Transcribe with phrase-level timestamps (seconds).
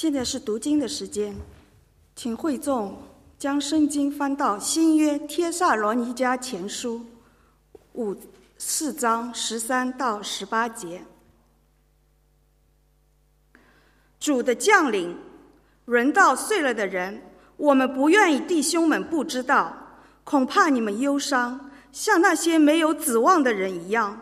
[0.00, 1.36] 现在是读经的时间，
[2.16, 2.96] 请会众
[3.38, 7.04] 将圣经翻到新约帖萨罗尼迦前书
[7.92, 8.16] 五
[8.56, 11.02] 四章十三到十八节。
[14.18, 15.14] 主的将领，
[15.84, 17.22] 轮到碎了的人，
[17.58, 19.76] 我们不愿意弟兄们不知道，
[20.24, 24.18] 恐怕你们忧伤，像那些没有指望的人一样。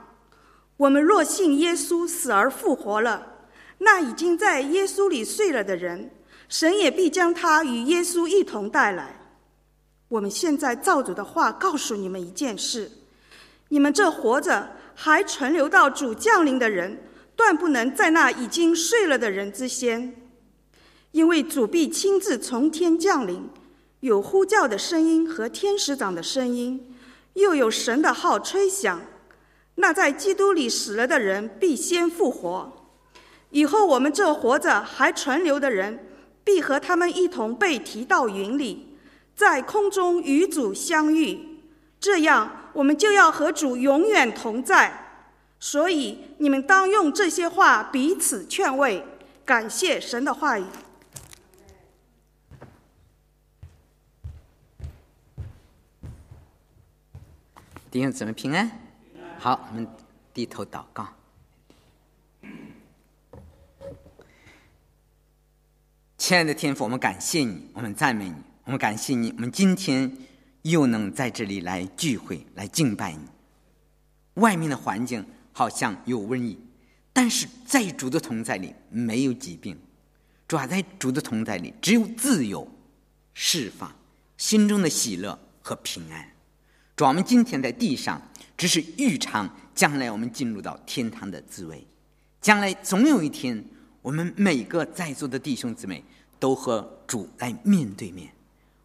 [0.77, 3.38] 我们若信耶稣死而复活了。
[3.79, 6.11] 那已经在耶稣里睡了的人，
[6.49, 9.21] 神也必将他与耶稣一同带来。
[10.09, 12.91] 我们现在照主的话告诉你们一件事：
[13.69, 17.05] 你们这活着还存留到主降临的人，
[17.37, 20.15] 断不能在那已经睡了的人之先，
[21.13, 23.49] 因为主必亲自从天降临，
[24.01, 26.97] 有呼叫的声音和天使长的声音，
[27.35, 29.01] 又有神的号吹响。
[29.74, 32.77] 那在基督里死了的人必先复活。
[33.51, 36.07] 以后我们这活着还存留的人，
[36.45, 38.98] 必和他们一同被提到云里，
[39.34, 41.60] 在空中与主相遇。
[41.99, 45.07] 这样，我们就要和主永远同在。
[45.59, 49.04] 所以，你们当用这些话彼此劝慰，
[49.45, 50.65] 感谢神的话语。
[57.91, 58.71] 弟兄姊妹平安。
[59.38, 59.88] 好，我们
[60.32, 61.18] 低头祷告。
[66.28, 68.34] 亲爱的天父，我们感谢你，我们赞美你，
[68.65, 70.15] 我们感谢你，我们今天
[70.60, 73.20] 又能在这里来聚会、来敬拜你。
[74.34, 76.59] 外面的环境好像有瘟疫，
[77.15, 79.75] 但是在主的同在里没有疾病，
[80.47, 82.70] 主在主的同在里只有自由、
[83.32, 83.91] 释放、
[84.37, 86.31] 心中的喜乐和平安。
[86.94, 88.20] 主，我们今天在地上
[88.54, 91.87] 只是预尝将来我们进入到天堂的滋味，
[92.42, 93.65] 将来总有一天。
[94.00, 96.03] 我们每个在座的弟兄姊妹
[96.39, 98.31] 都和主来面对面，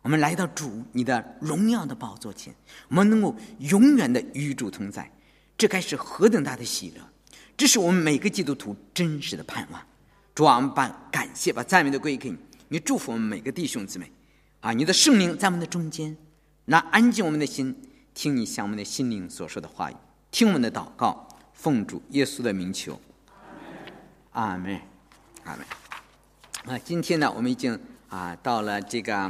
[0.02, 2.54] 我们来到主你的荣耀的宝座前，
[2.90, 5.12] 我们能够永远的与主同在，
[5.58, 7.02] 这该是何等大的喜乐！
[7.56, 9.81] 这是我们每个基督徒真实的盼望。
[10.34, 12.38] 主，我们把感谢、把赞美都归给你，
[12.69, 14.12] 你祝福我们每个弟兄姊妹，
[14.62, 16.18] 啊，你的圣灵在我们的中间，
[16.66, 17.75] 来安静我们的心，
[18.13, 19.96] 听你向我们的心灵所说的话语，
[20.31, 23.00] 听我们的祷告，奉主耶稣的名求，
[24.31, 24.80] 阿门。
[25.44, 25.82] 阿门。
[26.66, 29.29] 啊，今天呢，我们已经啊到了这个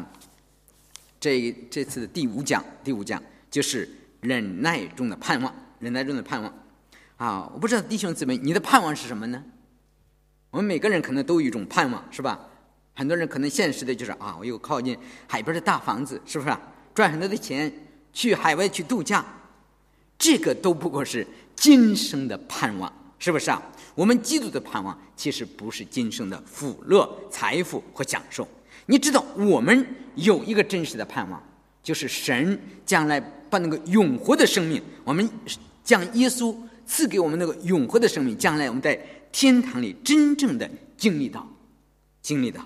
[1.19, 3.89] 这这次的第五讲，第五讲就是
[4.21, 6.53] 忍耐中的盼望，忍耐中的盼望。
[7.17, 9.43] 啊，我不知道弟兄姊妹，你的盼望是什么呢？
[10.51, 12.39] 我们每个人可能都有一种盼望，是吧？
[12.93, 14.95] 很多人可能现实的就是啊，我有靠近
[15.25, 16.55] 海边的大房子，是不是？
[16.93, 17.73] 赚很多的钱，
[18.13, 19.25] 去海外去度假，
[20.19, 23.63] 这个都不过是今生的盼望，是不是啊？
[23.95, 28.45] 我们基督的盼望其实不是今生的福乐、财富和享受。
[28.87, 31.41] 你知道，我们有一个真实的盼望，
[31.81, 35.29] 就是神将来把那个永活的生命，我们
[35.85, 36.53] 将耶稣
[36.85, 38.93] 赐给我们那个永活的生命，将来我们在
[39.31, 41.47] 天堂里真正的经历到、
[42.21, 42.61] 经历到。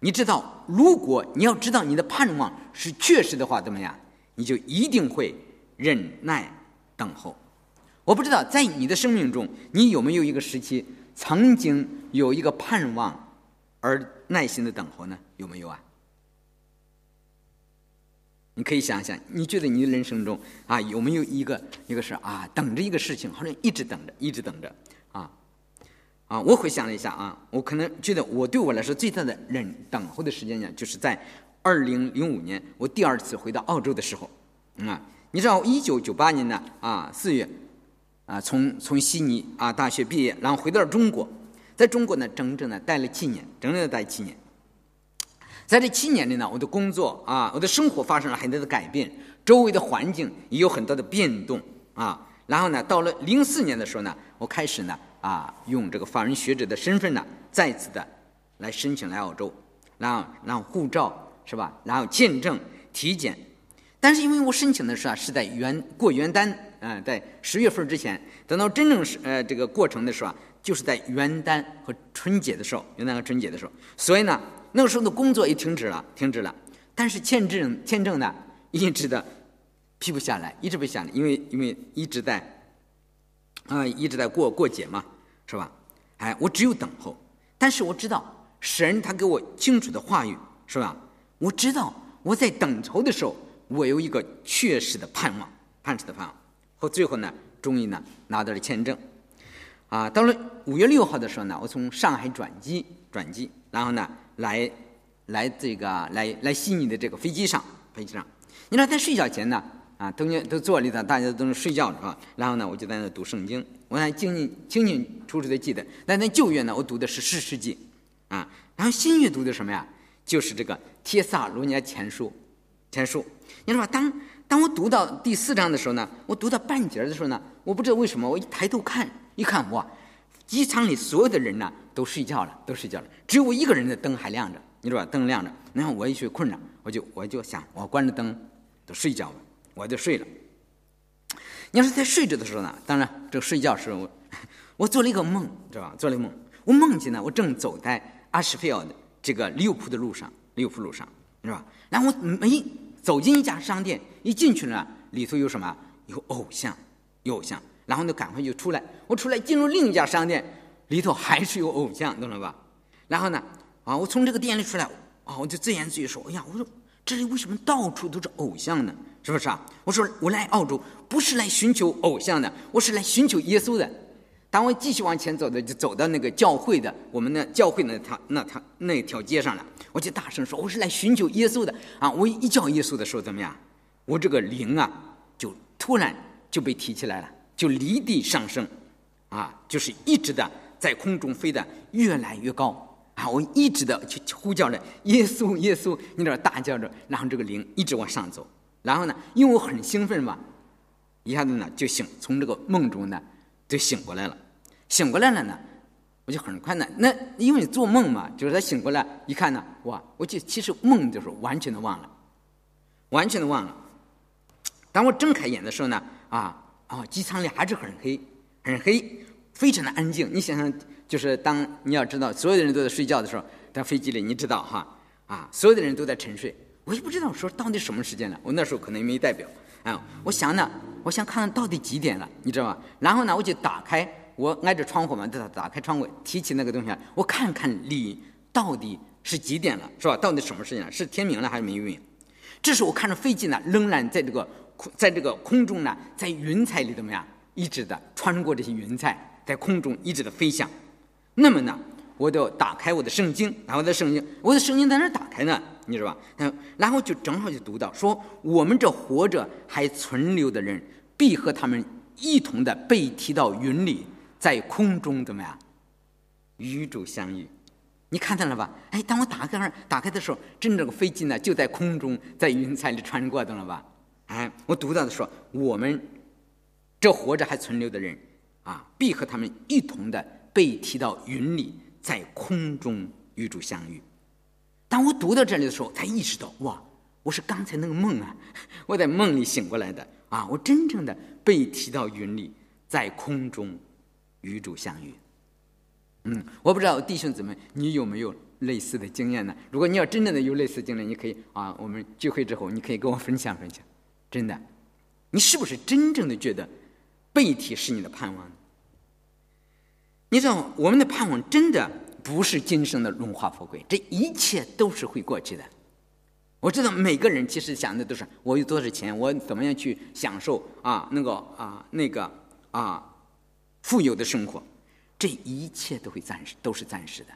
[0.00, 3.96] 你知道，如果你要知道你的盼望是确实的话，怎么样？
[4.34, 5.32] 你就一定会
[5.76, 6.52] 忍耐
[6.96, 7.36] 等候。
[8.04, 10.84] 我不知道在你的生命中，你有没有一个时期
[11.14, 13.34] 曾经有一个盼望
[13.80, 15.18] 而耐心的等候呢？
[15.38, 15.80] 有没有啊？
[18.56, 24.72] 你可以想想，你觉得你的人生中啊有没有一个一个是啊等着一个事情，好像一直等着，一直等着
[25.12, 25.30] 啊
[26.28, 26.40] 啊！
[26.40, 31.18] 我回想了一下啊，我可能觉得我对我来说最大的忍等候的时间呢，就是在
[31.62, 34.28] 二零零五年我第二次回到澳洲的时候
[34.80, 35.00] 啊。
[35.30, 37.48] 你知道，一九九八年呢啊四月。
[38.26, 41.28] 啊，从从悉尼啊大学毕业，然后回到了中国，
[41.76, 44.34] 在中国呢，整整呢待了七年，整整的待七年。
[45.66, 49.10] 在这七年里呢，我的工作啊，我的生活发生了很多的改变，
[49.44, 51.60] 周围的环境也有很多的变动
[51.92, 52.26] 啊。
[52.46, 58.06] 然后呢，到了零四年的时候呢，我开始呢啊，用这个法人学者的身份呢，再次的
[58.58, 59.52] 来申请来澳洲，
[59.98, 61.72] 然后然后护照是吧？
[61.84, 62.58] 然后签证、
[62.90, 63.38] 体检。
[64.00, 66.50] 但是因为我申请的时候啊是在元过元旦。
[66.86, 74.38] 嗯，在十月份之前，等到真正是呃这个过程的时候啊，就是在元旦和春节的时候，元旦和春节的时候，所以呢，
[74.72, 76.54] 那个时候的工作也停止了，停止了。
[76.94, 78.34] 但是签证签证呢，
[78.70, 79.24] 一直的
[79.98, 82.62] 批不下来，一直不下来，因为因为一直在
[83.68, 85.02] 啊一直在过过节嘛，
[85.46, 85.72] 是吧？
[86.18, 87.16] 哎，我只有等候。
[87.56, 88.22] 但是我知道
[88.60, 90.94] 神他给我清楚的话语，是吧？
[91.38, 93.34] 我知道我在等候的时候，
[93.68, 95.50] 我有一个确实的盼望，
[95.82, 96.36] 盼实的盼望。
[96.88, 98.96] 最后呢，终于呢拿到了签证，
[99.88, 100.34] 啊，到了
[100.66, 104.70] 五月六号的时候呢，我从上海转机转机然后呢，来
[105.26, 108.26] 来这个来来悉尼的这个飞机上，飞机上。
[108.68, 109.62] 你知道在睡觉前呢，
[109.98, 112.18] 啊，都都坐里头，大家都是睡觉是吧？
[112.36, 114.34] 然后呢，我就在那读圣经，我还清
[114.68, 115.84] 清清楚楚的记得。
[116.06, 117.74] 但在旧约呢，我读的是《诗世纪》，
[118.34, 119.86] 啊，然后新约读的什么呀？
[120.24, 122.28] 就是这个《帖撒罗尼迦前书》，
[122.90, 123.24] 前书。
[123.66, 123.90] 你知道吧？
[123.92, 124.10] 当
[124.46, 129.84] 当我读到第四章的时候呢，我读到半截的时候呢，我不知道为什么，我一抬头看，一看哇，
[130.46, 135.08] 机舱里所有的人呢都睡觉了，都睡觉了，只有我一个人的灯还亮着，你知道吧？
[135.10, 138.38] 灯亮着，然后我一睡困了，我就我就想，我关着灯
[138.86, 139.36] 都睡觉吧，
[139.74, 140.26] 我就睡了。
[141.72, 144.08] 你要是在睡着的时候呢，当然这个睡觉时候，
[144.76, 145.94] 我做了一个梦，知道吧？
[145.98, 146.32] 做了一个梦，
[146.64, 148.00] 我梦见呢，我正走在
[148.30, 151.08] 阿什菲尔的这个利物浦的路上，利物浦路上，
[151.42, 151.64] 知道吧？
[151.88, 152.62] 然后我没。
[153.04, 155.76] 走进一家商店，一进去呢，里头有什么？
[156.06, 156.74] 有偶像，
[157.22, 157.60] 有偶像。
[157.84, 158.82] 然后呢，赶快就出来。
[159.06, 160.42] 我出来进入另一家商店，
[160.88, 162.54] 里头还是有偶像，懂了吧？
[163.06, 163.42] 然后呢，
[163.84, 164.84] 啊，我从这个店里出来，
[165.24, 166.66] 啊，我就自言自语说：“哎呀，我说
[167.04, 168.94] 这里为什么到处都是偶像呢？
[169.22, 173.90] 是不是啊？”我说：“我来澳洲不是来寻求偶像的，我是来寻求耶稣的。”
[174.48, 179.66] 当我继续往前走的，就走到那个教会的我们的教会那条那条那条街上了。
[179.94, 183.56] 我就大声说：“我是来寻求耶稣的啊！”我一叫耶稣的时候，怎么样？
[184.06, 184.90] 我这个灵啊，
[185.38, 186.12] 就突然
[186.50, 188.66] 就被提起来了，就离地上升，
[189.28, 190.50] 啊，就是一直的
[190.80, 193.30] 在空中飞的越来越高啊！
[193.30, 198.44] 我一直的去呼叫着耶稣，耶稣，你知道大叫着，然后这个灵一直往上走，
[198.82, 200.36] 然后呢，因为我很兴奋嘛，
[201.22, 203.22] 一下子呢就醒，从这个梦中呢
[203.68, 204.36] 就醒过来了，
[204.88, 205.56] 醒过来了呢。
[206.26, 210.02] 我就很快呢，那因为你做梦嘛，就是他醒过来一看呢，哇！
[210.16, 212.08] 我就其实梦就是完全的忘了，
[213.10, 213.76] 完全的忘了。
[214.90, 216.56] 当我睁开眼的时候呢，啊
[216.86, 218.18] 啊，机舱里还是很黑，
[218.62, 219.22] 很黑，
[219.52, 220.30] 非常的安静。
[220.32, 220.72] 你想想，
[221.06, 223.44] 就是当你要知道所有的人都在睡觉的时候，
[223.74, 224.96] 在飞机里，你知道哈，
[225.26, 226.56] 啊，所有的人都在沉睡。
[226.84, 229.46] 我也不知道说到底什么时间了，我那时候可能也没带表，
[229.82, 230.70] 啊，我想呢，
[231.02, 232.78] 我想看看到底几点了，你知道吧？
[232.98, 234.10] 然后呢，我就打开。
[234.36, 238.20] 我挨着窗户嘛，打打开窗户，提起那个东西来，我看看里
[238.52, 240.16] 到底是几点了，是吧？
[240.16, 240.90] 到底什么事情了？
[240.90, 242.00] 是天明了还是没明？
[242.62, 244.46] 这时我看着飞机呢，仍然在这个
[244.76, 247.24] 空，在这个空中呢，在云彩里怎么样？
[247.54, 249.16] 一直的穿过这些云彩，
[249.46, 250.68] 在空中一直的飞翔。
[251.34, 251.78] 那么呢，
[252.16, 255.60] 我就打开我的圣经，然后的圣经，我的圣经在哪打开呢？
[255.86, 256.52] 你知道吧？
[256.76, 260.82] 然后就正好就读到说，我们这活着还存留的人，
[261.16, 261.84] 必和他们
[262.16, 264.04] 一同的被提到云里。
[264.44, 265.58] 在空中怎么样？
[266.58, 267.48] 与主相遇，
[268.10, 268.70] 你看到了吧？
[268.90, 273.82] 哎，当我打开打开的时候，真正的飞机呢就在空中，在云彩里穿过，懂了吧？
[274.26, 275.98] 哎，我读到的说，我们
[277.00, 278.18] 这活着还存留的人
[278.64, 283.98] 啊，必和他们一同的被提到云里，在空中与主相遇。
[284.90, 286.82] 当我读到这里的时候，才意识到，哇，
[287.22, 288.36] 我是刚才那个梦啊，
[288.84, 292.52] 我在梦里醒过来的啊，我真正的被提到云里，
[292.86, 293.74] 在空中。
[294.44, 295.14] 与主相遇，
[296.24, 299.56] 嗯，我不知道弟兄姊妹，你有没有类似的经验呢？
[299.70, 303.82] 如果你要真正的有类似经历，你可以啊，我们聚会之后，你可以跟我分享分享。
[304.30, 304.60] 真的，
[305.30, 306.68] 你是不是真正的觉得
[307.32, 308.52] 背体是你的盼望？
[310.28, 311.90] 你知道，我们的盼望真的
[312.22, 315.64] 不是今生的荣华富贵，这一切都是会过去的。
[316.60, 322.30] 我知道每个人其实想的都是我有多少钱，我怎么样去享受啊那个啊那个
[322.70, 323.10] 啊。
[323.84, 324.62] 富有的生活，
[325.18, 327.28] 这一切都会暂时，都是暂时的。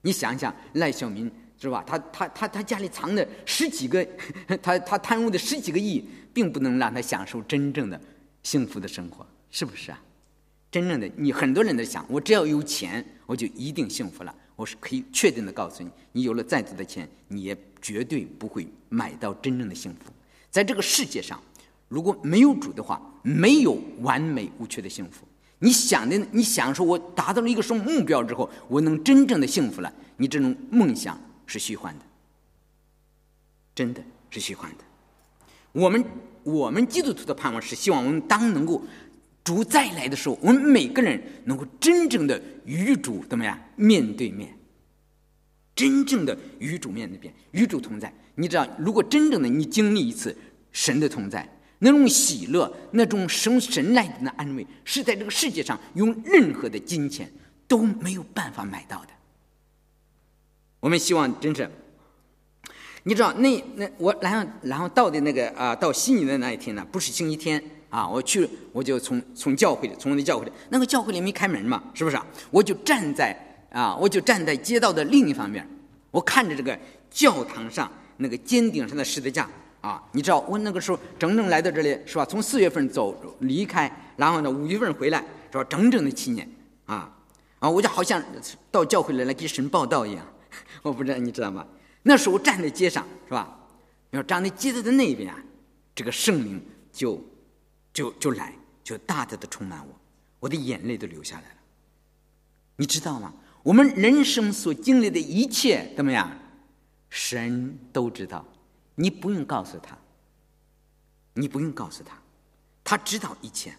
[0.00, 1.28] 你想想，赖小民
[1.60, 1.82] 是吧？
[1.84, 4.06] 他他他他家里藏的十几个，
[4.62, 8.00] 他他贪污的十几个亿，并不能让他享受真正的
[8.44, 10.00] 幸福的生活，是不是啊？
[10.70, 14.32] 真正的，你很多人在想，我只要有钱，我就一定幸福了。
[14.54, 20.12] 我是可以确定的告诉你，你有了再多的钱，你也绝对不会买到真正的幸福。
[20.48, 21.42] 在这个世界上，
[21.88, 25.26] 如果没有主的话，没有完美无缺的幸福。
[25.62, 29.92] 你想的，你想说，我达到了一个什么目标之后，我能真正的幸福了？
[30.16, 32.04] 你这种梦想是虚幻的，
[33.72, 34.78] 真的是虚幻的。
[35.70, 36.04] 我们
[36.42, 38.82] 我们基督徒的盼望是希望我们当能够
[39.44, 44.52] 主再来的时候，我们每个人能够真正的与主怎么样面对面，
[45.76, 48.12] 真正的与主面对面，与主同在。
[48.34, 50.36] 你知道，如果真正的你经历一次
[50.72, 51.48] 神的同在。
[51.84, 57.28] 那种喜乐，那种生神来的安慰，是在这个世界上用任何的金钱
[57.66, 59.08] 都没有办法买到的。
[60.78, 61.68] 我们希望真是，
[63.02, 67.60] 你知道，那那我然后然后到的那个啊，到悉尼的那一天呢，不是星期天
[67.90, 72.24] 啊，我去我就从从教会里从那教会里，那个教会里没开门嘛，是不是啊？
[72.52, 73.36] 我就站在
[73.72, 75.68] 啊，我就站在街道的另一方面，
[76.12, 76.78] 我看着这个
[77.10, 79.50] 教堂上那个尖顶上的十字架
[79.82, 82.24] 啊，你知道我那个时候整整来到这里是吧？
[82.24, 85.18] 从四月份走离开，然后呢五月份回来
[85.50, 85.64] 是吧？
[85.64, 86.48] 整整的七年
[86.86, 87.14] 啊
[87.58, 88.22] 啊，我就好像
[88.70, 90.26] 到教会来来给神报道一样，
[90.82, 91.66] 我不知道你知道吗？
[92.04, 93.58] 那时候站在街上是吧？
[94.10, 95.38] 要站在街道的那边啊，
[95.94, 97.22] 这个圣灵就
[97.92, 99.94] 就就来，就大大的充满我，
[100.40, 101.56] 我的眼泪都流下来了。
[102.76, 103.34] 你知道吗？
[103.64, 106.30] 我们人生所经历的一切怎么样？
[107.10, 108.44] 神都知道，
[108.94, 109.96] 你不用告诉他，
[111.34, 112.16] 你不用告诉他，
[112.84, 113.74] 他知道一切。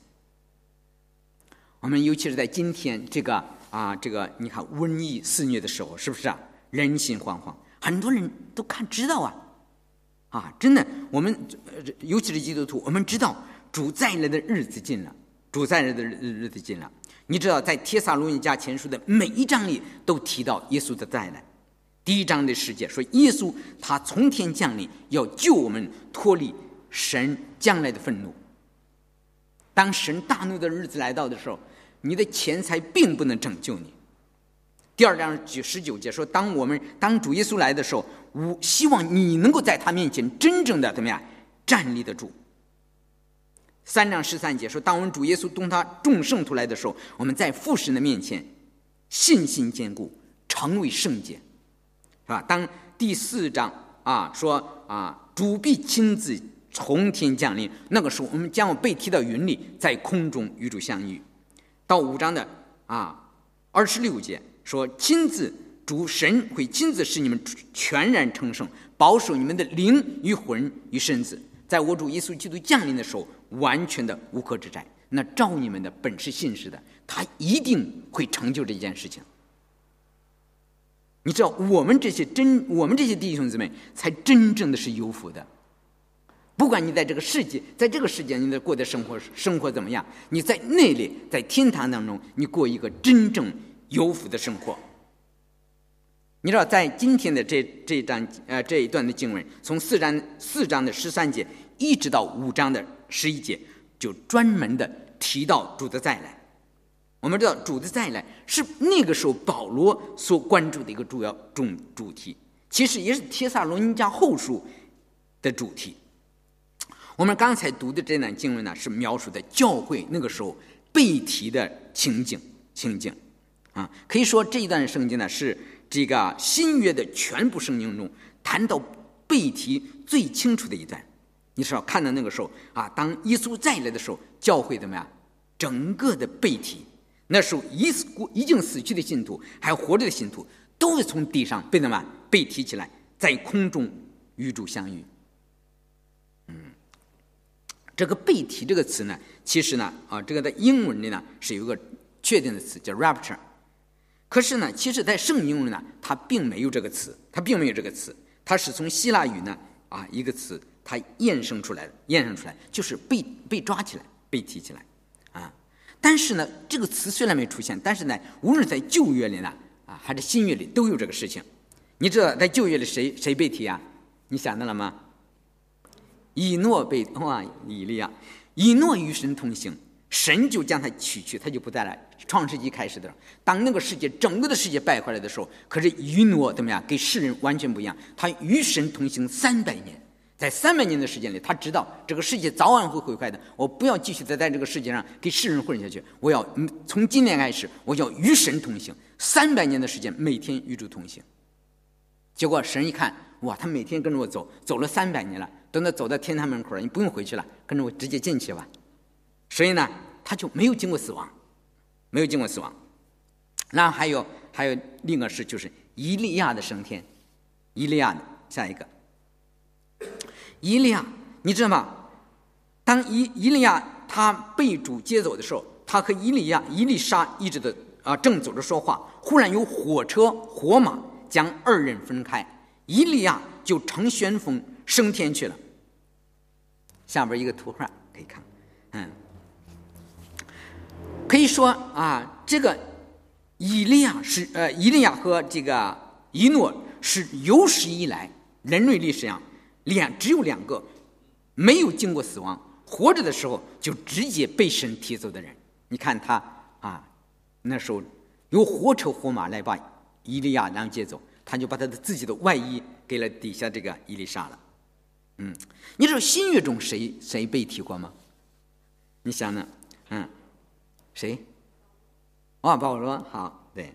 [1.80, 6.40] 我们尤其是在今天这个啊，这个你看瘟疫肆虐的时候，是不是啊？
[6.72, 9.36] 人心惶惶，很多人都看知道啊，
[10.30, 11.38] 啊，真的，我们
[12.00, 13.36] 尤其是基督徒，我们知道
[13.72, 15.16] 主再来的日子近了，
[15.52, 16.92] 主再来的日日子近了。
[17.28, 21.44] 你知道，在《帖撒罗尼迦前书》的每一章里都提到耶稣的再来。
[22.06, 26.54] 第一章的世界说，耶稣他从天降临，要救我们脱离
[26.90, 28.34] 神将来的愤怒。
[29.74, 31.58] 当神大怒的日子来到的时候，
[32.02, 33.94] 你的钱财并不能拯救你。
[34.96, 41.22] 第二章九十九节说，当我们当主耶稣来的时候，我希望你能够在他面前真正的怎么样
[41.66, 42.32] 站立得住。
[43.86, 48.46] 三章十三节说：“当我们主耶稣动他众圣徒来的时候，我们在父神的面前
[49.10, 50.12] 信心坚固，
[50.48, 51.42] 成为圣洁，
[52.26, 53.72] 是吧？”当第四章
[54.04, 56.40] 啊说啊主必亲自
[56.72, 61.22] 从天降临，那个时候我们将要被提到云里，在空中与主相遇。
[61.86, 62.48] 到五章的
[62.86, 63.30] 啊
[63.72, 65.54] 二十六节说：“亲自
[65.86, 67.40] 主神会亲自使你们
[67.74, 73.28] 全然成圣，保守你们的灵与魂与身子，在我主耶稣基督降临的时候。”
[73.60, 74.84] 完全的无可指摘。
[75.10, 79.22] 那照你们的本是信实的，他一定会成就这件事情。
[81.24, 85.46] 你知道，我们这些真，我们这些弟兄姊妹，才真正的是有福的。
[86.56, 93.52] 不管你在这个世界，在这个世界，你的过的生活生活怎么样，你在那里，在天堂当中，你过一个真正
[93.90, 94.78] 有福的生活。
[96.42, 102.86] 你知道，在今天的这这一章呃这一段的经文，从四章四章的十三节一直到五章的。
[103.16, 103.60] 十一节
[104.00, 104.90] 就专门的
[105.20, 106.43] 提到主的再来。
[107.24, 112.36] 我们知道主的再来是那个时候保罗所关注的一个主要重主题，
[112.70, 114.62] 其实也是帖撒罗尼迦后书
[115.42, 115.96] 的主题。
[117.16, 120.54] 我们刚才读的这段经文呢，是描述的教会那个时候
[120.92, 122.38] 背题的情景
[122.74, 123.16] 情景
[123.72, 125.58] 啊，可以说这一段圣经呢是
[125.90, 128.10] 这个新约的全部圣经中
[128.44, 128.78] 谈到
[129.26, 131.02] 背题最清楚的一段。
[131.56, 135.08] 你是要看到那个时候啊，当耶稣再来的时候，教会怎么样？
[135.58, 136.84] 整个的被提，
[137.28, 140.46] 那时候已死已经死去的信徒，还活着的信徒，
[140.78, 143.90] 都会从地上被怎么被提起来，在空中
[144.36, 145.04] 与主相遇。
[146.48, 146.56] 嗯，
[147.96, 151.78] 这个被提这个词呢，其实呢，啊，这个在英文里呢是有个
[152.22, 153.38] 确定的词叫 rapture，
[154.30, 159.58] 可是呢，其实在圣经里呢，它并没有这个词，它并没有这个词，它是从希腊语呢
[159.90, 160.62] 啊一个词。
[160.86, 164.86] 它衍生出来的，衍生出来就是被被抓起来，被提起来，
[166.04, 169.54] 但是呢，这个词虽然没出现，但是呢，无论在旧约里呢，
[169.86, 171.42] 啊，还是新约里都有这个事情。
[172.00, 173.80] 你知道在旧约里谁谁被提啊？
[174.28, 174.94] 你想到了吗？
[176.34, 178.12] 以诺被哇，以利亚，
[178.56, 179.74] 以诺与神同行，
[180.10, 181.98] 神就将他取去，他就不在了。
[182.28, 186.84] 创世纪开始的时候，当那个世界整个的世界败坏了的时候，可是以诺怎么样？
[186.86, 190.03] 跟世人完全不一样，他与神同行三百年。
[190.44, 193.40] 在三百年的时间里，他知道这个世界早晚会毁坏的。
[193.56, 196.04] 我不要继续再在这个世界上给世人混下去。
[196.20, 196.46] 我要
[196.86, 198.94] 从今天开始，我要与神同行。
[199.18, 201.24] 三百年的时间，每天与主同行。
[202.36, 208.68] 结果神一看，哇，他每天跟着我走，走了三百年了，等到走到天堂门口了，你不用回去了，跟着我直接进去吧。
[209.50, 209.90] 所以呢，
[210.26, 211.26] 他就没有经过死亡，
[212.10, 212.76] 没有经过死亡。
[213.70, 217.02] 然后还有还有另一个事，就是伊利亚的升天。
[217.76, 218.20] 伊利亚的
[218.50, 218.86] 下一个。
[220.64, 221.06] 伊利亚，
[221.42, 221.94] 你知道吗？
[222.86, 230.98] 当伊伊利亚他被主接走的时候，他和伊利亚、伊丽莎一直的啊正走着说话，忽然有火车、火马
[231.30, 232.48] 将二人分开，
[232.86, 235.56] 伊利亚就乘旋风升天去了。
[237.08, 238.42] 下边一个图画可以看，
[238.92, 239.10] 嗯，
[241.28, 242.80] 可以说啊，这个
[243.58, 245.98] 伊利亚是呃，伊利亚和这个
[246.32, 249.42] 伊诺是有史以来人类历史上。
[249.86, 250.84] 两只有两个，
[251.56, 255.56] 没有经过死亡，活着的时候就直接被神提走的人。
[255.90, 256.42] 你看他
[256.80, 257.08] 啊，
[257.62, 258.02] 那时候
[258.50, 259.78] 用活车活马来把
[260.24, 264.60] 伊利亚然后接走，他就把他的自己的外衣给了底下这个伊丽莎了。
[265.38, 265.56] 嗯，
[265.98, 268.14] 你知道新约中谁谁被提过吗？
[269.24, 269.68] 你想呢？
[270.10, 270.30] 嗯，
[271.14, 271.38] 谁？
[272.62, 273.18] 啊，保罗。
[273.32, 273.94] 好，对，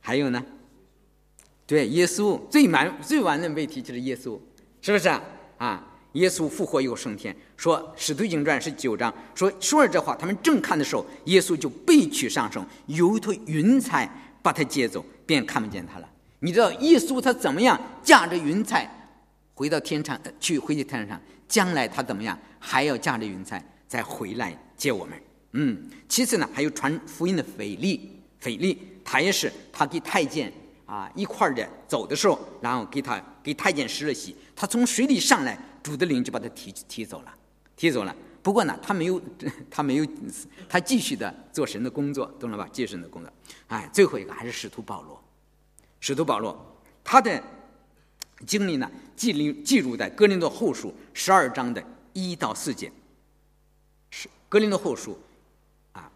[0.00, 0.44] 还有呢？
[1.66, 4.38] 对，耶稣最完最完的被提就是耶稣，
[4.88, 5.22] 是不是啊？
[5.58, 16.08] 啊，耶稣复活又升天，说《使徒行传》是九章，说说了这话，他们正看的时候，耶稣就被取上升，有一坨云彩把他接走，便看不见他了。
[16.38, 18.90] 你知道耶稣他怎么样驾着云彩
[19.52, 25.20] 回到天上去，回去天上，将来他怎么样还要驾着云彩再回来接我们？
[25.52, 25.78] 嗯，
[26.08, 30.50] 其次呢，还有传福音的腓力，腓力他也是他给太监。
[30.88, 37.32] 啊，一块儿的走的时候，然后给他给太监施了洗，他从水里上来，主的灵就把他提提走了，
[37.76, 38.12] 提走了。
[38.42, 39.22] 不过呢，他没有，
[39.70, 40.06] 他没有，
[40.68, 42.68] 他继续的做神的工作，懂了吧？
[42.72, 43.32] 接神的工作。
[43.68, 45.22] 哎，最后一个还是使徒保罗，
[46.00, 47.40] 使徒保罗他的
[48.44, 51.80] 经历呢，记录记录在《格林多后书》十二章的
[52.12, 52.90] 一到四节。
[54.10, 55.16] 是《格林多后书》
[55.96, 56.10] 啊，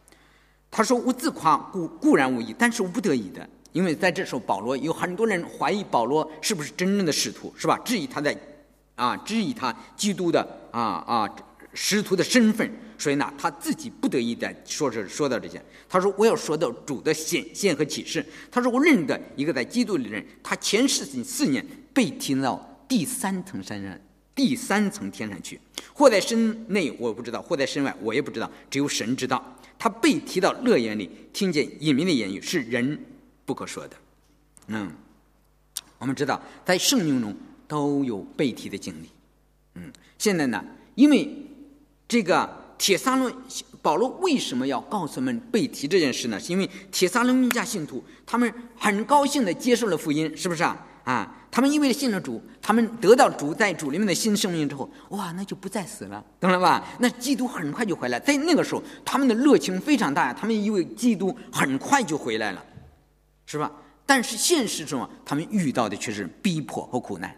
[0.69, 7.79] 他说：“我自夸固固然无益，但是我不得已的。”因为在这时候，保罗有很多人怀疑保罗是不是真正的使徒，是吧？
[7.85, 8.37] 质疑他在，
[8.95, 11.29] 啊，质疑他基督的啊啊
[11.75, 12.71] 使徒的身份。
[12.99, 15.61] 所以呢，他自己不得已的说是说到这些。
[15.89, 23.99] 他说：“我要说到主的显现和启示。”他说：“我认得一个在基督里的人，他前世四年被提到第三层山上，
[24.37, 25.61] 第三层天上去，
[25.93, 29.59] 或在身内我不知道，或在身外我也不知道，只有神知道。
[29.77, 32.97] 他被提到乐园里，听见隐秘的言语，是人。”
[33.53, 33.97] 不可说的，
[34.69, 34.91] 嗯，
[35.99, 37.37] 我们知道在圣经中
[37.69, 39.11] 都有被提的经历，
[39.75, 41.29] 嗯，现在呢，因为
[42.09, 43.31] 这个铁撒罗
[43.83, 46.41] 保罗为什么要告诉我们被提这件事呢？
[46.41, 50.87] 是因为铁撒罗尼迦信徒他们很高兴的接受了福音，是不是啊？
[51.05, 56.83] 啊，他们因为信了主，他们得到主在主里面的新生命之后，哇，那就不再死了，懂了吧？
[57.01, 62.65] 那基督很快就回来，在那个时候，他们的热情非常大，他们因为基督很快就回来了。
[63.47, 63.71] 是吧？
[64.05, 67.35] 但是现实中啊，他们遇到的却是逼迫和苦难，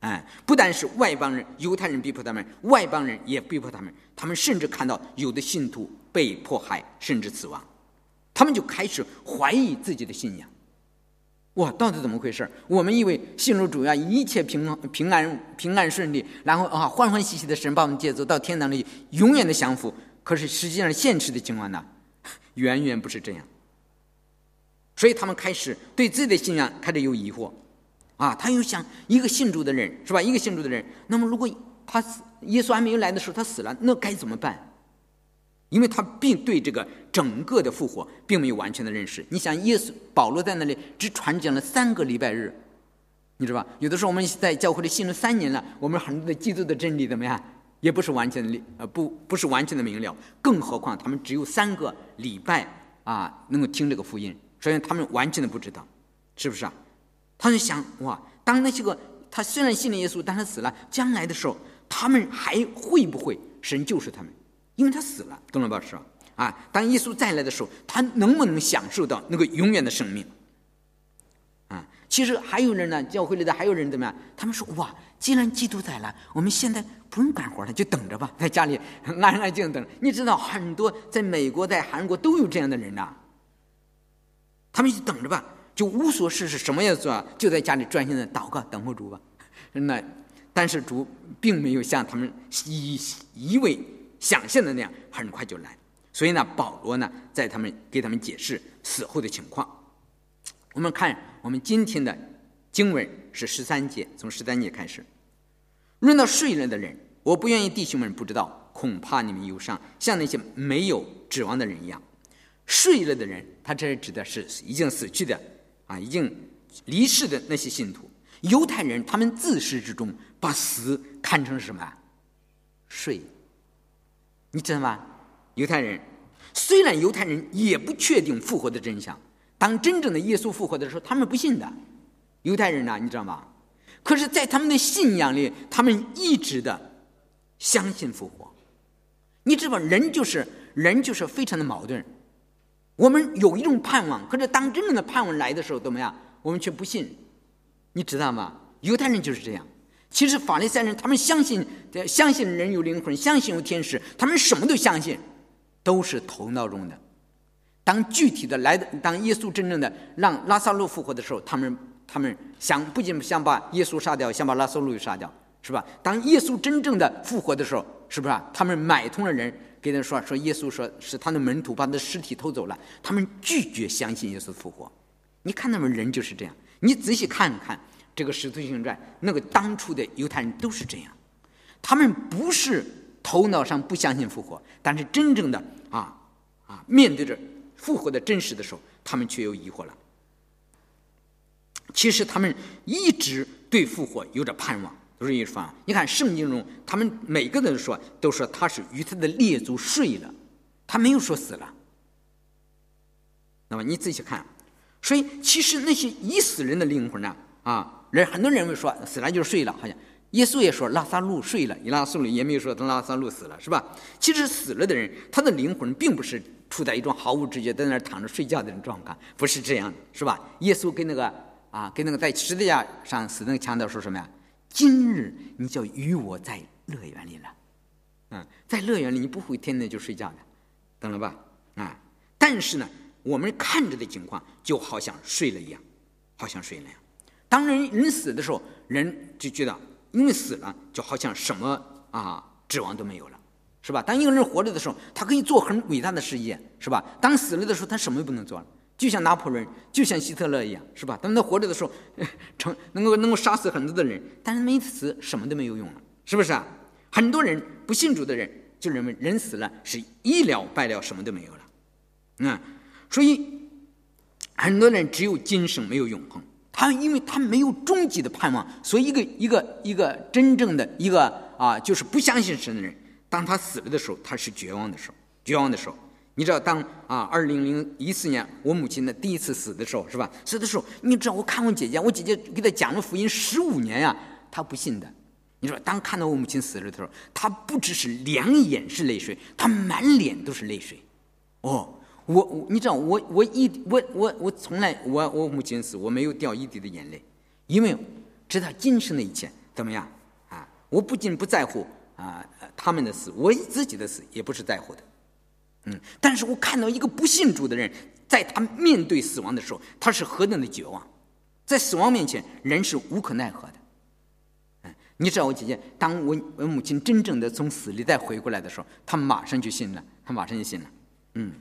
[0.00, 3.92] 哎，不但是外邦人、犹太人逼迫他们，外邦人也逼迫他们。
[4.16, 7.62] 他们甚至看到有的信徒被迫害，甚至死亡，
[8.32, 10.48] 他们就开始怀疑自己的信仰。
[11.54, 12.50] 哇，到底怎么回事？
[12.66, 19.92] 我们以为信主主要一切平平安、平安顺利，然后啊，欢欢喜喜的神把我们接走到天堂里，永远的享福。
[20.22, 21.84] 可是实际上现实的情况呢，
[22.54, 23.46] 远远不是这样。
[24.96, 27.50] 所以他们开始对自己的信仰开始有疑惑，
[28.16, 30.22] 啊，他又想一个信主的人是吧？
[30.22, 31.48] 一个信主的人，那么如果
[31.86, 34.70] 他死，耶稣还没有来的时候他死了，那该怎么办？
[35.70, 39.26] 因为他并对这个整个的复活并没有完全的认识。
[39.30, 42.54] 你想，耶稣保罗在那里只传讲了三个礼拜日，
[43.38, 43.68] 你知道吧？
[43.80, 47.42] 有的时候我们在教会里信了三年了，我们很多的基督的真理怎么样，
[47.80, 52.68] 也不是完全的呃不不是完全的明了，更何况他们只有三个礼拜
[53.02, 54.36] 啊，能够听这个福音。
[54.64, 55.86] 所以他们完全的不知道，
[56.36, 56.72] 是不是啊？
[57.36, 58.98] 他就想哇，当那些个
[59.30, 61.54] 他虽然信了耶稣，但他死了，将来的时候，
[61.86, 64.32] 他们还会不会神救赎他们？
[64.76, 65.78] 因为他死了，懂了吧？
[65.86, 66.02] 是吧？
[66.36, 70.26] 啊，当耶稣再来的时候，他能不能享受到那个永远的生命？
[71.68, 74.14] 啊，其实还有人呢，教会里的还有人怎么样？
[74.34, 79.86] 他们说哇，既然基督在了，我们现在不用干活了，就等着吧，在家里 安安静静等。
[80.00, 83.14] 你知道，很多在美国、在韩国都有这样的人呐。
[84.74, 85.42] 他们就等着吧，
[85.74, 89.18] 就无所事事，什么也做，就在家里专心的祷告，等候主吧。
[89.72, 90.02] 那
[90.52, 91.06] 但是主
[91.40, 92.30] 并没有像他们
[92.66, 93.00] 以
[93.34, 93.78] 以为
[94.18, 95.78] 想象的那样很快就来。
[96.12, 99.68] 所以呢，保罗呢在他们给他们解释死后的情况。
[100.72, 102.16] 我们看我们今天的
[102.72, 105.06] 经文是十三节，从十三节开始。
[106.00, 112.02] 论到睡了的人，我不愿意弟兄们不知道，恐怕你们忧伤，像那些没有指望的人一样。
[112.66, 115.40] 睡了的人，他这指的是已经死去的，
[115.86, 116.34] 啊，已经
[116.86, 118.10] 离世的那些信徒。
[118.40, 121.92] 犹太人他们自始至终把死看成是什么？
[122.88, 123.20] 睡。
[124.50, 125.04] 你知道吗？
[125.54, 126.00] 犹太人
[126.52, 129.18] 虽然犹太人也不确定复活的真相，
[129.58, 131.72] 当真正的耶稣复活的时候，他们不信的。
[132.42, 133.46] 犹太人呢，你知道吗？
[134.02, 136.78] 可是，在他们的信仰里，他们一直的
[137.58, 138.54] 相信复活。
[139.44, 142.04] 你知道，人就是人，就是非常的矛盾。
[142.96, 146.14] 我们有一种盼望，可是当真正的盼望来的时候，怎么样？
[146.42, 147.16] 我们却不信，
[147.92, 148.52] 你知道吗？
[148.80, 149.66] 犹太人就是这样。
[150.10, 151.66] 其实法利赛人他们相信，
[152.06, 155.18] 相信人有灵魂，相信有天使，他们什么都相信，
[155.82, 156.96] 都是头脑中的。
[157.82, 161.76] 当具体的来的，当耶稣真正的让拉萨路复活的时候，他们
[162.06, 165.84] 他们想不仅想把耶稣杀掉，想把拉萨路也杀掉，是吧？
[166.00, 168.48] 当耶稣真正的复活的时候，是不是啊？
[168.54, 169.52] 他们买通了人，
[169.84, 174.90] 跟人说说耶稣说是他的门徒把他的尸体偷走了，他们拒绝相信耶稣复活。
[175.42, 177.78] 你看他们人就是这样，你仔细看看
[178.16, 181.12] 这个《使徒行传》，那个当初的犹太人都是这样，
[181.82, 182.82] 他们不是
[183.22, 186.16] 头脑上不相信复活，但是真正的啊
[186.66, 187.38] 啊面对着。
[187.76, 189.94] 复活的真实的时候，他们却有疑惑了。
[191.92, 192.54] 其实他们
[192.86, 195.72] 一直对复活有着盼望，都是一方。
[195.84, 200.32] 你看圣经中，他们每个人说都说他是与他的列祖睡了，
[200.86, 201.72] 他没有说死了。
[203.68, 204.44] 那么你仔细看，
[205.00, 209.96] 所以其实那些已死人的灵魂呢，啊，人很多人认为说死了就是睡了，好像
[210.32, 213.84] 耶稣也说拉萨路睡了，拉萨路也没有说他拉萨路死了，是吧？
[214.18, 216.42] 其实死了的人，他的灵魂并不是。
[216.70, 220.40] 处在一种毫无知觉，在那儿躺着睡觉的这种状况，不是这样，是吧？
[220.60, 221.32] 耶稣跟那个
[221.70, 224.28] 啊，跟那个在十字架上死那个强盗说什么呀？
[224.74, 227.48] 今日你就与我在乐园里了，
[228.30, 230.36] 嗯，在乐园里你不会天天就睡觉的，
[230.98, 231.32] 懂了吧？
[231.76, 231.96] 啊，
[232.36, 232.90] 但是呢，
[233.22, 235.80] 我们看着的情况就好像睡了一样，
[236.36, 236.94] 好像睡了一样。
[237.48, 239.78] 当人人死的时候，人就觉得
[240.10, 243.38] 因为死了，就好像什么啊指望都没有了。
[243.80, 244.02] 是吧？
[244.02, 247.04] 当一个人活着的时候，他可以做很伟大的事业，是吧？
[247.20, 251.18] 当死了的时候，他什么也不能做了，就像拿破仑，就像希特勒一样，是吧？
[251.20, 251.90] 当他活着的时候，
[252.56, 256.64] 成能够能够杀死很多的人，但是没死，什么都没有用了，是不是啊？
[257.10, 261.60] 很多人不信主的人就认为人死了是一了百了，什么都没有了，
[262.38, 262.58] 嗯，
[263.10, 263.68] 所以
[264.56, 271.28] 很多人只有今生没有永恒，他因为他没有终极的盼望，所以一个一个一个真正的一个
[271.58, 272.94] 啊，就是不相信神的人。
[273.28, 275.98] 当他死了的时候，他是绝望的时候，绝望的时候。
[276.36, 280.28] 你知道，当啊，二零零一四年我母亲的第一次死的时候，是吧？
[280.44, 284.16] 死的时候，你知道，我看我姐姐，我姐姐给她讲了福音十五年呀，
[284.50, 285.12] 她不信的。
[285.60, 291.00] 你说，当看到我母亲死的时候，她不只是两眼是泪水，她满脸都是泪水。
[291.60, 291.94] 哦，
[292.26, 297.22] 我我，你知道，我我一我我我从来我我母亲死，我没有掉一滴的眼泪，
[297.66, 297.96] 因为
[298.48, 300.06] 知道今生的一切怎么样
[300.48, 300.68] 啊？
[300.88, 301.86] 我不仅不在乎。
[302.16, 305.02] 啊，他们的死，我自己的死也不是在乎的，
[305.84, 307.90] 嗯，但是我看到一个不信主的人，
[308.26, 311.06] 在他面对死亡的时候，他是何等的绝望，
[311.66, 313.74] 在死亡面前，人是无可奈何的，
[314.84, 320.86] 嗯，你知道我姐姐，当我我母亲真正的从死里再回过来的时候，她马上就信了，她马上就信了，
[321.34, 321.52] 嗯，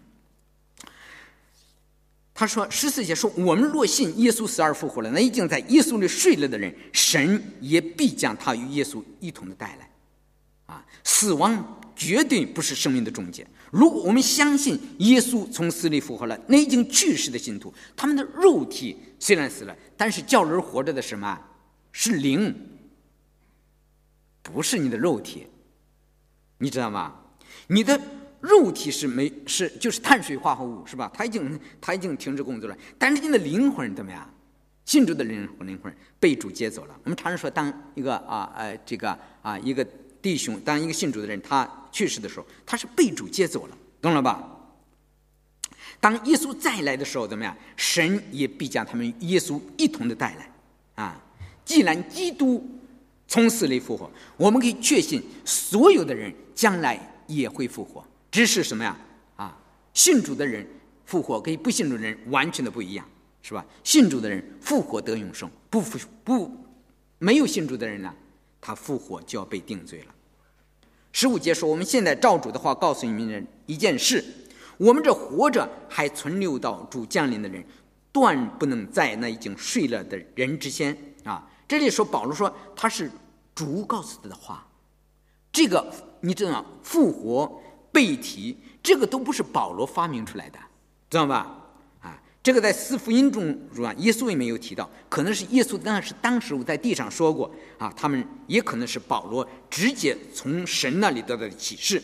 [2.33, 9.89] 他说十四节说，我们若信耶稣死而复活了，那已经在耶稣里睡了的人，神也必将他与耶稣一同的带来。
[10.65, 13.45] 啊，死亡绝对不是生命的终结。
[13.73, 21.35] 如果我们相信耶稣从死里复活了，那已经去世的信徒，他们的肉体虽然死了，但是叫人活着的什么？
[21.91, 22.55] 是灵，
[24.43, 25.47] 不是你的肉体，
[26.59, 27.15] 你知道吗？
[27.65, 27.99] 你的
[28.41, 31.11] 肉体是没是就是碳水化合物是吧？
[31.11, 34.31] 它已经它已经停止工作了，但是你的灵魂怎么样？
[34.85, 36.95] 信主的灵魂灵魂被主接走了。
[37.05, 39.83] 我们常常说，当一个啊呃这个啊一个。
[40.23, 44.49] 弟兄，当一个信主的人他去世的时候，他是被主接走了，懂了吧？
[46.01, 47.55] 当耶稣再来的时候，怎么样？
[47.77, 50.51] 神也必将他们耶稣一同的带来
[50.95, 51.23] 啊！
[51.63, 52.67] 既然基督
[53.27, 58.03] 从死里复活，我们可以确信所有的人将来也会复活。
[58.29, 58.97] 只是什么呀？
[59.37, 59.57] 啊，
[59.93, 60.67] 信主的人
[61.05, 63.07] 复活跟不信主的人完全的不一样，
[63.41, 63.65] 是吧？
[63.83, 66.51] 信主的人复活得永生，不复不
[67.19, 68.13] 没有信主的人呢？
[68.59, 70.12] 他复活就要被定罪了。
[71.13, 74.21] 十五节说：“我们现在照主的话告诉你们一件事：
[74.77, 77.63] 我们这活着还存留到主降临的人，
[78.11, 83.09] 断不能在那已经睡了的人之先。”啊，这里说保罗说他是
[83.55, 84.67] 主告诉他的话。
[85.51, 90.57] 这个你知道，复活被提，这个都不是保罗发明出来的，
[91.11, 91.62] 知道吧？
[92.43, 93.95] 这个在四福音中是吧？
[93.99, 102.03] 耶稣也没有提到，可能是耶稣当时当时我在地上说过啊，他们也可能是保罗直接从神那里得到的启示。